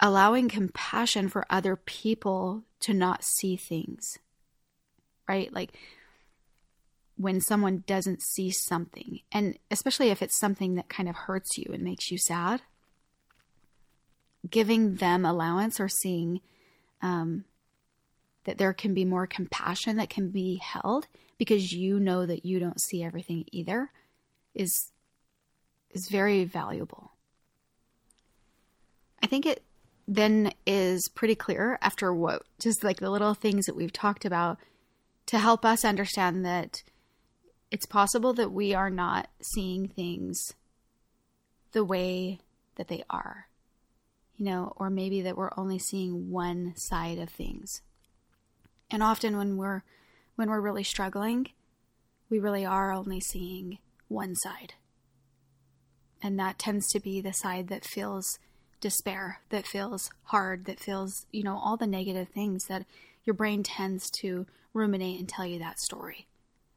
allowing 0.00 0.48
compassion 0.48 1.28
for 1.28 1.44
other 1.50 1.76
people 1.76 2.62
to 2.80 2.94
not 2.94 3.24
see 3.24 3.56
things 3.56 4.18
right? 5.28 5.52
Like 5.52 5.72
when 7.16 7.40
someone 7.40 7.84
doesn't 7.86 8.22
see 8.22 8.50
something, 8.50 9.20
and 9.32 9.58
especially 9.70 10.10
if 10.10 10.22
it's 10.22 10.38
something 10.38 10.74
that 10.74 10.88
kind 10.88 11.08
of 11.08 11.16
hurts 11.16 11.56
you 11.56 11.70
and 11.72 11.82
makes 11.82 12.10
you 12.10 12.18
sad, 12.18 12.62
giving 14.50 14.96
them 14.96 15.24
allowance 15.24 15.80
or 15.80 15.88
seeing 15.88 16.40
um, 17.02 17.44
that 18.44 18.58
there 18.58 18.72
can 18.72 18.94
be 18.94 19.04
more 19.04 19.26
compassion 19.26 19.96
that 19.96 20.10
can 20.10 20.28
be 20.28 20.56
held 20.56 21.06
because 21.38 21.72
you 21.72 22.00
know 22.00 22.26
that 22.26 22.44
you 22.44 22.58
don't 22.58 22.80
see 22.80 23.02
everything 23.02 23.44
either 23.52 23.90
is 24.54 24.92
is 25.90 26.08
very 26.08 26.44
valuable. 26.44 27.12
I 29.22 29.26
think 29.26 29.46
it 29.46 29.62
then 30.06 30.52
is 30.66 31.08
pretty 31.08 31.34
clear 31.34 31.78
after 31.82 32.12
what 32.14 32.42
just 32.60 32.84
like 32.84 32.98
the 32.98 33.10
little 33.10 33.34
things 33.34 33.66
that 33.66 33.76
we've 33.76 33.92
talked 33.92 34.24
about 34.24 34.58
to 35.26 35.38
help 35.38 35.64
us 35.64 35.84
understand 35.84 36.44
that 36.44 36.82
it's 37.70 37.86
possible 37.86 38.32
that 38.34 38.52
we 38.52 38.74
are 38.74 38.90
not 38.90 39.28
seeing 39.40 39.88
things 39.88 40.54
the 41.72 41.84
way 41.84 42.38
that 42.76 42.88
they 42.88 43.02
are, 43.10 43.48
you 44.36 44.44
know, 44.44 44.72
or 44.76 44.90
maybe 44.90 45.22
that 45.22 45.36
we're 45.36 45.50
only 45.56 45.78
seeing 45.78 46.30
one 46.30 46.74
side 46.76 47.18
of 47.18 47.30
things. 47.30 47.82
And 48.90 49.02
often 49.02 49.36
when 49.36 49.56
we're 49.56 49.82
when 50.36 50.50
we're 50.50 50.60
really 50.60 50.84
struggling, 50.84 51.48
we 52.28 52.38
really 52.38 52.64
are 52.64 52.92
only 52.92 53.20
seeing 53.20 53.78
one 54.08 54.34
side. 54.34 54.74
And 56.22 56.38
that 56.38 56.58
tends 56.58 56.88
to 56.88 57.00
be 57.00 57.20
the 57.20 57.32
side 57.32 57.68
that 57.68 57.84
feels 57.84 58.38
despair, 58.80 59.40
that 59.48 59.66
feels 59.66 60.10
hard, 60.24 60.66
that 60.66 60.80
feels, 60.80 61.26
you 61.32 61.42
know, 61.42 61.56
all 61.56 61.76
the 61.76 61.86
negative 61.86 62.28
things 62.28 62.66
that 62.66 62.84
your 63.24 63.34
brain 63.34 63.62
tends 63.62 64.10
to 64.10 64.46
ruminate 64.74 65.18
and 65.18 65.28
tell 65.28 65.46
you 65.46 65.58
that 65.58 65.80
story 65.80 66.26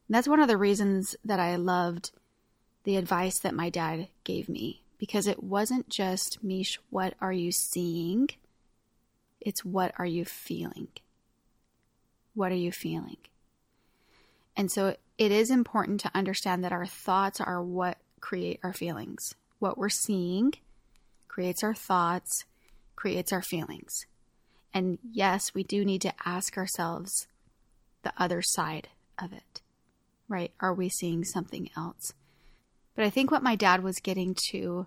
that's 0.10 0.28
one 0.28 0.40
of 0.40 0.48
the 0.48 0.58
reasons 0.58 1.16
that 1.24 1.40
I 1.40 1.56
loved 1.56 2.12
the 2.84 2.98
advice 2.98 3.40
that 3.40 3.54
my 3.54 3.70
dad 3.70 4.08
gave 4.24 4.50
me 4.50 4.82
because 5.00 5.26
it 5.26 5.42
wasn't 5.42 5.90
just, 5.90 6.44
Mish, 6.44 6.80
what 6.92 7.16
are 7.20 7.34
you 7.34 7.52
seeing? 7.52 8.30
It's 9.42 9.66
what 9.66 9.94
are 9.98 10.06
you 10.06 10.26
feeling? 10.26 10.90
What 12.36 12.52
are 12.52 12.56
you 12.56 12.72
feeling? 12.72 13.18
And 14.56 14.72
so 14.72 14.96
it 15.18 15.32
is 15.32 15.50
important 15.50 16.02
to 16.02 16.12
understand 16.14 16.64
that 16.64 16.72
our 16.72 16.86
thoughts 16.86 17.42
are 17.42 17.64
what 17.64 17.98
create 18.20 18.60
our 18.62 18.74
feelings. 18.74 19.34
What 19.60 19.78
we're 19.78 19.90
seeing 19.90 20.54
creates 21.28 21.64
our 21.64 21.74
thoughts, 21.74 22.46
creates 22.96 23.34
our 23.34 23.42
feelings. 23.42 24.06
And 24.74 25.00
yes, 25.12 25.56
we 25.56 25.64
do 25.64 25.84
need 25.84 26.02
to 26.02 26.14
ask 26.24 26.58
ourselves 26.58 27.28
the 28.04 28.14
other 28.18 28.42
side 28.42 28.90
of 29.18 29.34
it 29.34 29.62
right? 30.30 30.54
Are 30.62 30.74
we 30.74 30.88
seeing 30.88 31.26
something 31.26 31.70
else? 31.76 32.14
But 33.00 33.06
I 33.06 33.12
think 33.12 33.32
what 33.32 33.44
my 33.44 33.56
dad 33.56 33.82
was 33.82 34.02
getting 34.02 34.36
to 34.52 34.86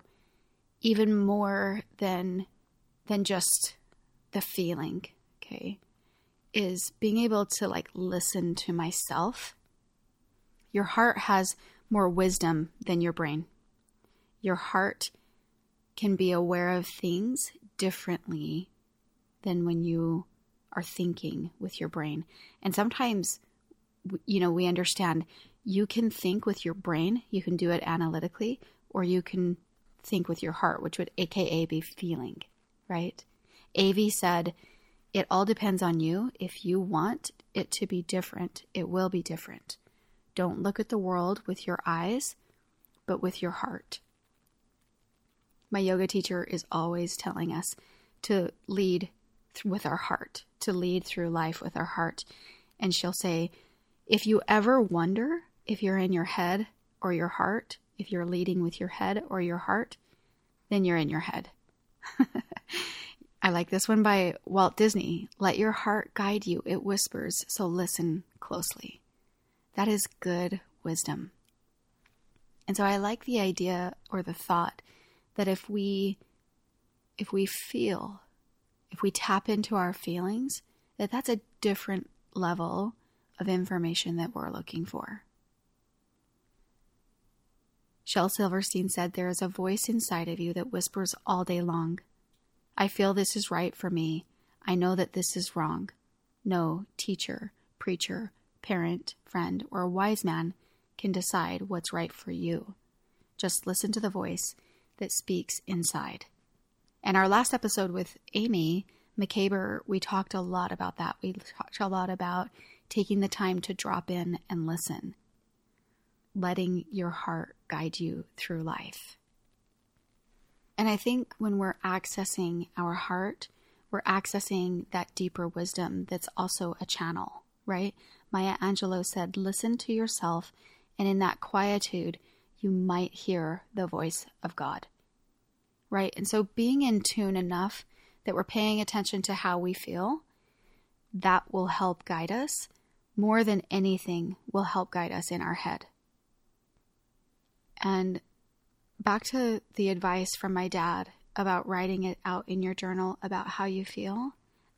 even 0.81 1.17
more 1.17 1.81
than 1.97 2.45
than 3.07 3.23
just 3.23 3.75
the 4.33 4.39
feeling, 4.39 5.05
okay, 5.41 5.79
is 6.53 6.91
being 6.99 7.17
able 7.17 7.47
to 7.57 7.67
like 7.67 7.89
listen 7.95 8.53
to 8.53 8.71
myself. 8.71 9.55
Your 10.71 10.83
heart 10.83 11.17
has 11.17 11.55
more 11.89 12.07
wisdom 12.07 12.69
than 12.85 13.01
your 13.01 13.13
brain. 13.13 13.45
Your 14.41 14.57
heart 14.57 15.09
can 15.95 16.15
be 16.15 16.31
aware 16.31 16.69
of 16.69 16.85
things 16.85 17.51
differently 17.79 18.69
than 19.41 19.65
when 19.65 19.83
you 19.83 20.25
are 20.73 20.83
thinking 20.83 21.49
with 21.59 21.79
your 21.79 21.89
brain. 21.89 22.25
And 22.61 22.75
sometimes 22.75 23.39
you 24.25 24.39
know, 24.39 24.51
we 24.51 24.67
understand 24.67 25.25
you 25.63 25.87
can 25.87 26.09
think 26.09 26.45
with 26.45 26.65
your 26.65 26.73
brain, 26.73 27.23
you 27.29 27.41
can 27.41 27.55
do 27.55 27.71
it 27.71 27.83
analytically, 27.85 28.59
or 28.89 29.03
you 29.03 29.21
can 29.21 29.57
think 30.01 30.27
with 30.27 30.43
your 30.43 30.51
heart, 30.51 30.81
which 30.83 30.97
would 30.97 31.11
AKA 31.17 31.65
be 31.65 31.81
feeling, 31.81 32.41
right? 32.87 33.23
AV 33.77 34.11
said, 34.11 34.53
it 35.13 35.27
all 35.29 35.45
depends 35.45 35.81
on 35.81 35.99
you. 35.99 36.31
If 36.39 36.65
you 36.65 36.79
want 36.79 37.31
it 37.53 37.71
to 37.71 37.87
be 37.87 38.01
different, 38.01 38.63
it 38.73 38.89
will 38.89 39.09
be 39.09 39.21
different. 39.21 39.77
Don't 40.35 40.61
look 40.61 40.79
at 40.79 40.89
the 40.89 40.97
world 40.97 41.41
with 41.45 41.67
your 41.67 41.79
eyes, 41.85 42.35
but 43.05 43.21
with 43.21 43.41
your 43.41 43.51
heart. 43.51 43.99
My 45.69 45.79
yoga 45.79 46.07
teacher 46.07 46.43
is 46.43 46.65
always 46.71 47.15
telling 47.15 47.51
us 47.51 47.75
to 48.23 48.51
lead 48.67 49.09
with 49.63 49.85
our 49.85 49.97
heart, 49.97 50.45
to 50.61 50.73
lead 50.73 51.03
through 51.03 51.29
life 51.29 51.61
with 51.61 51.77
our 51.77 51.85
heart. 51.85 52.25
And 52.79 52.93
she'll 52.93 53.13
say, 53.13 53.51
if 54.07 54.25
you 54.25 54.41
ever 54.47 54.81
wonder 54.81 55.43
if 55.65 55.83
you're 55.83 55.97
in 55.97 56.13
your 56.13 56.25
head 56.25 56.67
or 57.01 57.13
your 57.13 57.27
heart, 57.27 57.77
if 57.97 58.11
you're 58.11 58.25
leading 58.25 58.61
with 58.61 58.79
your 58.79 58.89
head 58.89 59.23
or 59.29 59.41
your 59.41 59.57
heart, 59.57 59.97
then 60.69 60.85
you're 60.85 60.97
in 60.97 61.09
your 61.09 61.21
head. 61.21 61.49
I 63.41 63.49
like 63.49 63.69
this 63.69 63.87
one 63.87 64.03
by 64.03 64.35
Walt 64.45 64.77
Disney. 64.77 65.29
Let 65.37 65.57
your 65.57 65.73
heart 65.73 66.13
guide 66.13 66.45
you, 66.45 66.63
it 66.65 66.83
whispers, 66.83 67.43
so 67.47 67.65
listen 67.65 68.23
closely. 68.39 69.01
That 69.75 69.87
is 69.87 70.07
good 70.19 70.61
wisdom. 70.83 71.31
And 72.67 72.77
so 72.77 72.83
I 72.83 72.97
like 72.97 73.25
the 73.25 73.39
idea 73.39 73.95
or 74.09 74.21
the 74.21 74.33
thought 74.33 74.81
that 75.35 75.47
if 75.47 75.69
we 75.69 76.17
if 77.17 77.31
we 77.31 77.45
feel, 77.45 78.21
if 78.91 79.01
we 79.01 79.11
tap 79.11 79.47
into 79.47 79.75
our 79.75 79.93
feelings, 79.93 80.61
that 80.97 81.11
that's 81.11 81.29
a 81.29 81.41
different 81.61 82.09
level 82.33 82.95
of 83.39 83.47
information 83.47 84.15
that 84.17 84.33
we're 84.33 84.49
looking 84.49 84.85
for. 84.85 85.22
Shel 88.03 88.29
Silverstein 88.29 88.89
said, 88.89 89.13
There 89.13 89.29
is 89.29 89.41
a 89.41 89.47
voice 89.47 89.87
inside 89.87 90.27
of 90.27 90.39
you 90.39 90.53
that 90.53 90.71
whispers 90.71 91.15
all 91.25 91.43
day 91.43 91.61
long. 91.61 91.99
I 92.77 92.87
feel 92.87 93.13
this 93.13 93.35
is 93.35 93.51
right 93.51 93.75
for 93.75 93.89
me. 93.89 94.25
I 94.65 94.75
know 94.75 94.95
that 94.95 95.13
this 95.13 95.37
is 95.37 95.55
wrong. 95.55 95.89
No 96.43 96.85
teacher, 96.97 97.53
preacher, 97.79 98.31
parent, 98.61 99.15
friend, 99.25 99.65
or 99.71 99.87
wise 99.87 100.23
man 100.23 100.53
can 100.97 101.11
decide 101.11 101.63
what's 101.63 101.93
right 101.93 102.11
for 102.11 102.31
you. 102.31 102.73
Just 103.37 103.67
listen 103.67 103.91
to 103.91 103.99
the 103.99 104.09
voice 104.09 104.55
that 104.97 105.11
speaks 105.11 105.61
inside. 105.67 106.25
And 107.03 107.17
our 107.17 107.27
last 107.27 107.53
episode 107.53 107.91
with 107.91 108.17
Amy 108.33 108.85
McCaber, 109.19 109.79
we 109.85 109.99
talked 109.99 110.33
a 110.33 110.41
lot 110.41 110.71
about 110.71 110.97
that. 110.97 111.17
We 111.21 111.33
talked 111.33 111.79
a 111.79 111.87
lot 111.87 112.09
about 112.09 112.49
taking 112.89 113.19
the 113.19 113.27
time 113.27 113.59
to 113.61 113.73
drop 113.73 114.09
in 114.09 114.39
and 114.49 114.65
listen, 114.65 115.15
letting 116.35 116.85
your 116.91 117.09
heart 117.09 117.55
guide 117.67 117.99
you 117.99 118.25
through 118.37 118.63
life. 118.63 119.17
And 120.77 120.89
I 120.89 120.97
think 120.97 121.33
when 121.37 121.57
we're 121.57 121.77
accessing 121.85 122.67
our 122.77 122.93
heart, 122.93 123.47
we're 123.91 124.01
accessing 124.01 124.85
that 124.91 125.13
deeper 125.13 125.47
wisdom 125.47 126.05
that's 126.09 126.29
also 126.35 126.75
a 126.81 126.85
channel, 126.85 127.43
right? 127.65 127.93
Maya 128.31 128.57
Angelou 128.57 129.05
said, 129.05 129.37
Listen 129.37 129.77
to 129.77 129.93
yourself, 129.93 130.51
and 130.97 131.07
in 131.07 131.19
that 131.19 131.39
quietude, 131.39 132.17
you 132.59 132.71
might 132.71 133.13
hear 133.13 133.63
the 133.73 133.85
voice 133.85 134.25
of 134.41 134.55
God, 134.55 134.87
right? 135.89 136.13
And 136.17 136.27
so 136.27 136.47
being 136.55 136.81
in 136.81 137.01
tune 137.01 137.35
enough 137.35 137.85
that 138.25 138.33
we're 138.33 138.43
paying 138.43 138.81
attention 138.81 139.21
to 139.23 139.33
how 139.33 139.59
we 139.59 139.73
feel, 139.73 140.23
that 141.13 141.43
will 141.51 141.67
help 141.67 142.05
guide 142.05 142.31
us 142.31 142.67
more 143.15 143.43
than 143.43 143.61
anything 143.69 144.37
will 144.51 144.63
help 144.63 144.91
guide 144.91 145.11
us 145.11 145.29
in 145.29 145.41
our 145.41 145.53
head. 145.53 145.85
And 147.83 148.21
back 148.97 149.23
to 149.25 149.61
the 149.75 149.89
advice 149.89 150.35
from 150.35 150.53
my 150.53 150.69
dad 150.69 151.09
about 151.35 151.67
writing 151.67 152.03
it 152.03 152.17
out 152.23 152.45
in 152.47 152.63
your 152.63 152.73
journal 152.73 153.19
about 153.21 153.49
how 153.49 153.65
you 153.65 153.83
feel, 153.83 154.31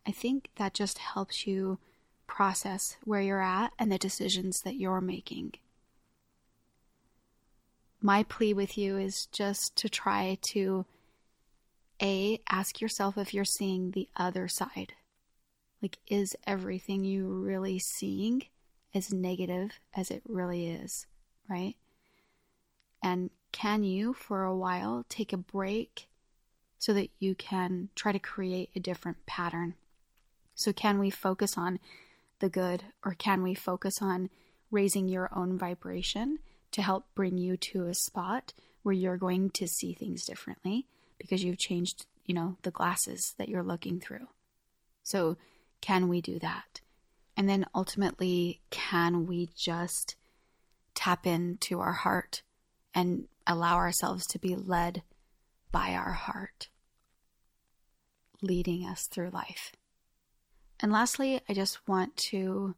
I 0.07 0.11
think 0.11 0.49
that 0.55 0.73
just 0.73 0.97
helps 0.97 1.45
you 1.45 1.77
process 2.25 2.97
where 3.03 3.21
you're 3.21 3.41
at 3.41 3.71
and 3.77 3.91
the 3.91 3.99
decisions 3.99 4.59
that 4.65 4.75
you're 4.75 5.01
making. 5.01 5.53
My 8.01 8.23
plea 8.23 8.53
with 8.53 8.77
you 8.77 8.97
is 8.97 9.27
just 9.31 9.75
to 9.77 9.89
try 9.89 10.37
to 10.53 10.85
A, 12.01 12.39
ask 12.49 12.81
yourself 12.81 13.17
if 13.17 13.33
you're 13.33 13.45
seeing 13.45 13.91
the 13.91 14.09
other 14.15 14.47
side. 14.47 14.93
Like, 15.81 15.99
is 16.07 16.35
everything 16.47 17.03
you 17.03 17.27
really 17.27 17.79
seeing 17.79 18.43
as 18.93 19.13
negative 19.13 19.79
as 19.93 20.09
it 20.09 20.23
really 20.25 20.67
is, 20.67 21.05
right? 21.47 21.75
And 23.05 23.29
can 23.51 23.83
you, 23.83 24.13
for 24.13 24.43
a 24.43 24.57
while, 24.57 25.05
take 25.09 25.31
a 25.31 25.37
break 25.37 26.07
so 26.79 26.91
that 26.93 27.11
you 27.19 27.35
can 27.35 27.89
try 27.93 28.11
to 28.11 28.17
create 28.17 28.71
a 28.75 28.79
different 28.79 29.27
pattern? 29.27 29.75
So, 30.55 30.73
can 30.73 30.97
we 30.97 31.11
focus 31.11 31.55
on 31.55 31.79
the 32.39 32.49
good 32.49 32.83
or 33.03 33.13
can 33.13 33.43
we 33.43 33.53
focus 33.53 34.01
on 34.01 34.31
raising 34.71 35.07
your 35.07 35.29
own 35.37 35.55
vibration 35.55 36.39
to 36.71 36.81
help 36.81 37.05
bring 37.13 37.37
you 37.37 37.57
to 37.57 37.85
a 37.85 37.93
spot 37.93 38.53
where 38.81 38.95
you're 38.95 39.17
going 39.17 39.51
to 39.51 39.67
see 39.67 39.93
things 39.93 40.25
differently 40.25 40.87
because 41.19 41.43
you've 41.43 41.59
changed, 41.59 42.07
you 42.25 42.33
know, 42.33 42.57
the 42.63 42.71
glasses 42.71 43.35
that 43.37 43.49
you're 43.49 43.61
looking 43.61 43.99
through? 43.99 44.27
So, 45.03 45.37
can 45.79 46.09
we 46.09 46.21
do 46.21 46.39
that? 46.39 46.81
And 47.37 47.47
then 47.47 47.67
ultimately, 47.75 48.61
can 48.71 49.27
we 49.27 49.49
just 49.55 50.15
tap 50.95 51.27
into 51.27 51.79
our 51.79 51.93
heart 51.93 52.41
and 52.95 53.27
allow 53.45 53.75
ourselves 53.75 54.25
to 54.25 54.39
be 54.39 54.55
led 54.55 55.03
by 55.71 55.91
our 55.91 56.13
heart, 56.13 56.69
leading 58.41 58.87
us 58.87 59.07
through 59.07 59.29
life. 59.29 59.73
And 60.79 60.91
lastly, 60.91 61.41
I 61.47 61.53
just 61.53 61.85
want 61.87 62.15
to 62.31 62.75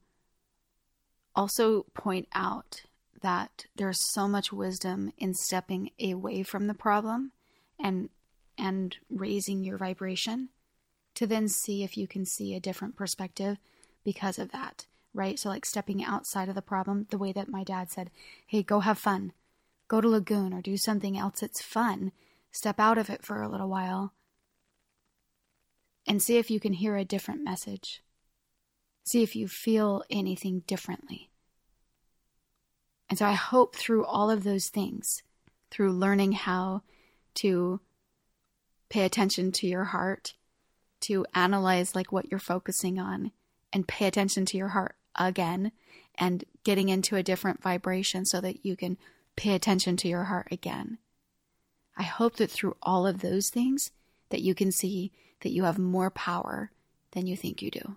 also 1.36 1.86
point 1.94 2.28
out 2.34 2.84
that 3.22 3.66
there's 3.76 4.12
so 4.12 4.28
much 4.28 4.52
wisdom 4.52 5.12
in 5.18 5.34
stepping 5.34 5.92
away 6.02 6.44
from 6.44 6.68
the 6.68 6.74
problem 6.74 7.32
and 7.80 8.10
and 8.58 8.98
raising 9.10 9.64
your 9.64 9.78
vibration 9.78 10.50
to 11.14 11.28
then 11.28 11.48
see 11.48 11.84
if 11.84 11.96
you 11.96 12.08
can 12.08 12.26
see 12.26 12.56
a 12.56 12.60
different 12.60 12.96
perspective 12.96 13.58
because 14.04 14.40
of 14.40 14.52
that, 14.52 14.88
right? 15.14 15.38
So 15.38 15.50
like 15.50 15.66
stepping 15.66 16.04
outside 16.04 16.50
of 16.50 16.56
the 16.56 16.62
problem, 16.62 17.06
the 17.12 17.20
way 17.20 17.32
that 17.34 17.50
my 17.50 17.64
dad 17.64 17.92
said, 17.92 18.10
"Hey, 18.48 18.64
go 18.64 18.80
have 18.80 18.98
fun." 18.98 19.34
Go 19.88 20.02
to 20.02 20.10
Lagoon 20.10 20.54
or 20.54 20.62
do 20.62 20.78
something 20.78 21.18
else 21.18 21.40
that's 21.40 21.62
fun. 21.62 22.12
Step 22.52 22.80
out 22.80 22.98
of 22.98 23.10
it 23.10 23.24
for 23.24 23.42
a 23.42 23.50
little 23.50 23.70
while 23.70 24.14
and 26.08 26.24
see 26.24 26.38
if 26.38 26.50
you 26.50 26.60
can 26.60 26.74
hear 26.74 26.96
a 26.96 27.06
different 27.06 27.44
message. 27.44 28.02
See 29.04 29.24
if 29.24 29.36
you 29.36 29.48
feel 29.48 30.04
anything 30.10 30.64
differently. 30.68 31.30
And 33.10 33.20
so 33.20 33.26
I 33.26 33.34
hope 33.34 33.76
through 33.76 34.06
all 34.06 34.30
of 34.30 34.44
those 34.44 34.68
things, 34.68 35.24
through 35.72 35.94
learning 35.94 36.34
how 36.34 36.82
to 37.36 37.80
pay 38.90 39.06
attention 39.06 39.52
to 39.54 39.68
your 39.68 39.86
heart, 39.86 40.34
to 41.02 41.26
analyze 41.34 41.96
like 41.96 42.12
what 42.12 42.30
you're 42.32 42.40
focusing 42.40 43.00
on 43.00 43.32
and 43.72 43.88
pay 43.88 44.08
attention 44.08 44.46
to 44.46 44.58
your 44.58 44.70
heart 44.70 44.96
again 45.16 45.72
and 46.16 46.44
getting 46.64 46.90
into 46.90 47.16
a 47.16 47.24
different 47.24 47.62
vibration 47.62 48.26
so 48.26 48.42
that 48.42 48.66
you 48.66 48.76
can 48.76 48.98
pay 49.38 49.54
attention 49.54 49.96
to 49.98 50.10
your 50.10 50.26
heart 50.26 50.48
again. 50.52 50.98
I 51.96 52.04
hope 52.04 52.36
that 52.36 52.52
through 52.52 52.76
all 52.84 53.08
of 53.08 53.22
those 53.22 53.50
things 53.50 53.92
that 54.30 54.42
you 54.42 54.54
can 54.54 54.72
see 54.72 55.14
that 55.42 55.52
you 55.52 55.64
have 55.64 55.80
more 55.80 56.12
power 56.12 56.72
than 57.12 57.28
you 57.28 57.38
think 57.38 57.62
you 57.62 57.72
do. 57.72 57.96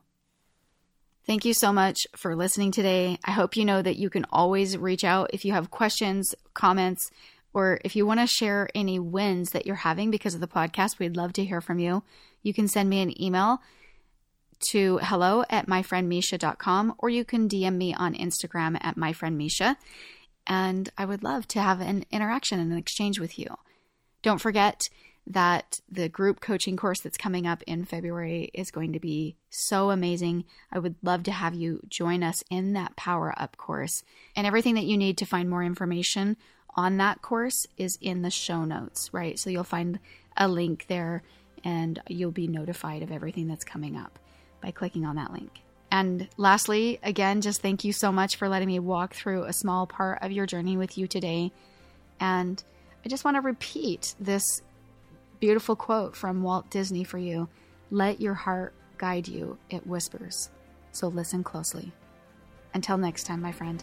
Thank 1.27 1.45
you 1.45 1.53
so 1.55 1.73
much 1.73 2.07
for 2.17 2.35
listening 2.35 2.73
today. 2.73 3.19
I 3.25 3.33
hope 3.33 3.57
you 3.57 3.65
know 3.65 3.83
that 3.83 3.97
you 3.97 4.09
can 4.09 4.27
always 4.31 4.79
reach 4.79 5.05
out 5.05 5.31
if 5.33 5.45
you 5.45 5.53
have 5.53 5.71
questions, 5.71 6.35
comments, 6.55 7.11
or 7.53 7.81
if 7.85 7.95
you 7.95 8.07
want 8.07 8.21
to 8.21 8.27
share 8.27 8.69
any 8.75 8.99
wins 8.99 9.51
that 9.51 9.67
you're 9.67 9.77
having 9.77 10.11
because 10.11 10.35
of 10.35 10.41
the 10.41 10.49
podcast. 10.49 10.99
We'd 10.99 11.17
love 11.17 11.33
to 11.35 11.45
hear 11.45 11.61
from 11.61 11.79
you. 11.79 12.03
You 12.43 12.55
can 12.55 12.69
send 12.69 12.89
me 12.89 13.03
an 13.03 13.21
email 13.21 13.61
to 14.71 14.99
hello 15.03 15.45
at 15.49 15.67
myfriendmisha.com 15.67 16.95
or 16.99 17.09
you 17.09 17.25
can 17.25 17.49
DM 17.49 17.77
me 17.77 17.95
on 17.95 18.15
Instagram 18.15 18.79
at 18.81 18.97
myfriendmisha 18.97 19.77
and 20.47 20.91
I 20.99 21.05
would 21.05 21.23
love 21.23 21.47
to 21.49 21.61
have 21.61 21.81
an 21.81 22.05
interaction 22.11 22.59
and 22.59 22.73
an 22.73 22.79
exchange 22.79 23.21
with 23.21 23.39
you. 23.39 23.57
Don't 24.23 24.41
forget 24.41 24.89
that 25.27 25.81
the 25.91 26.09
group 26.09 26.41
coaching 26.41 26.77
course 26.77 27.01
that's 27.01 27.19
coming 27.19 27.47
up 27.47 27.63
in 27.65 27.85
February 27.85 28.51
is 28.53 28.71
going 28.71 28.93
to 28.93 29.01
be 29.01 29.37
so 29.49 29.91
amazing. 29.91 30.45
I 30.73 30.79
would 30.79 30.97
love 31.03 31.23
to 31.25 31.33
have 31.33 31.55
you 31.55 31.81
join 31.89 32.23
us 32.23 32.43
in 32.51 32.73
that 32.73 32.97
Power 32.97 33.35
Up 33.37 33.57
course. 33.57 34.03
And 34.35 34.47
everything 34.47 34.75
that 34.75 34.85
you 34.85 34.97
need 34.97 35.19
to 35.19 35.27
find 35.27 35.49
more 35.49 35.63
information 35.63 36.37
on 36.75 36.97
that 36.97 37.23
course 37.23 37.67
is 37.77 37.99
in 38.01 38.23
the 38.23 38.31
show 38.31 38.65
notes, 38.65 39.13
right? 39.13 39.39
So 39.39 39.51
you'll 39.51 39.65
find 39.65 40.01
a 40.37 40.49
link 40.49 40.87
there 40.89 41.23
and 41.65 42.01
you'll 42.09 42.31
be 42.31 42.49
notified 42.49 43.03
of 43.03 43.13
everything 43.13 43.47
that's 43.47 43.65
coming 43.65 43.97
up 43.97 44.19
by 44.61 44.71
clicking 44.71 45.05
on 45.05 45.17
that 45.17 45.33
link. 45.33 45.61
And 45.91 46.29
lastly, 46.37 47.01
again, 47.03 47.41
just 47.41 47.63
thank 47.63 47.85
you 47.85 47.93
so 47.93 48.13
much 48.13 48.37
for 48.37 48.49
letting 48.49 48.69
me 48.69 48.79
walk 48.79 49.15
through 49.15 49.45
a 49.45 49.53
small 49.53 49.87
part 49.87 50.23
of 50.23 50.31
your 50.31 50.47
journey 50.47 50.77
with 50.77 50.97
you 50.97 51.07
today. 51.07 51.51
And 52.21 52.63
I 53.05 53.09
just 53.09 53.25
want 53.25 53.37
to 53.37 53.41
repeat 53.41 54.15
this 54.21 54.63
beautiful 55.41 55.75
quote 55.75 56.15
from 56.15 56.43
Walt 56.43 56.71
Disney 56.71 57.03
for 57.03 57.19
you 57.19 57.49
Let 57.91 58.21
your 58.21 58.35
heart 58.35 58.73
guide 58.99 59.27
you, 59.27 59.59
it 59.69 59.87
whispers. 59.87 60.51
So 60.93 61.09
listen 61.09 61.43
closely. 61.43 61.93
Until 62.73 62.99
next 62.99 63.25
time, 63.25 63.41
my 63.41 63.51
friend. 63.51 63.83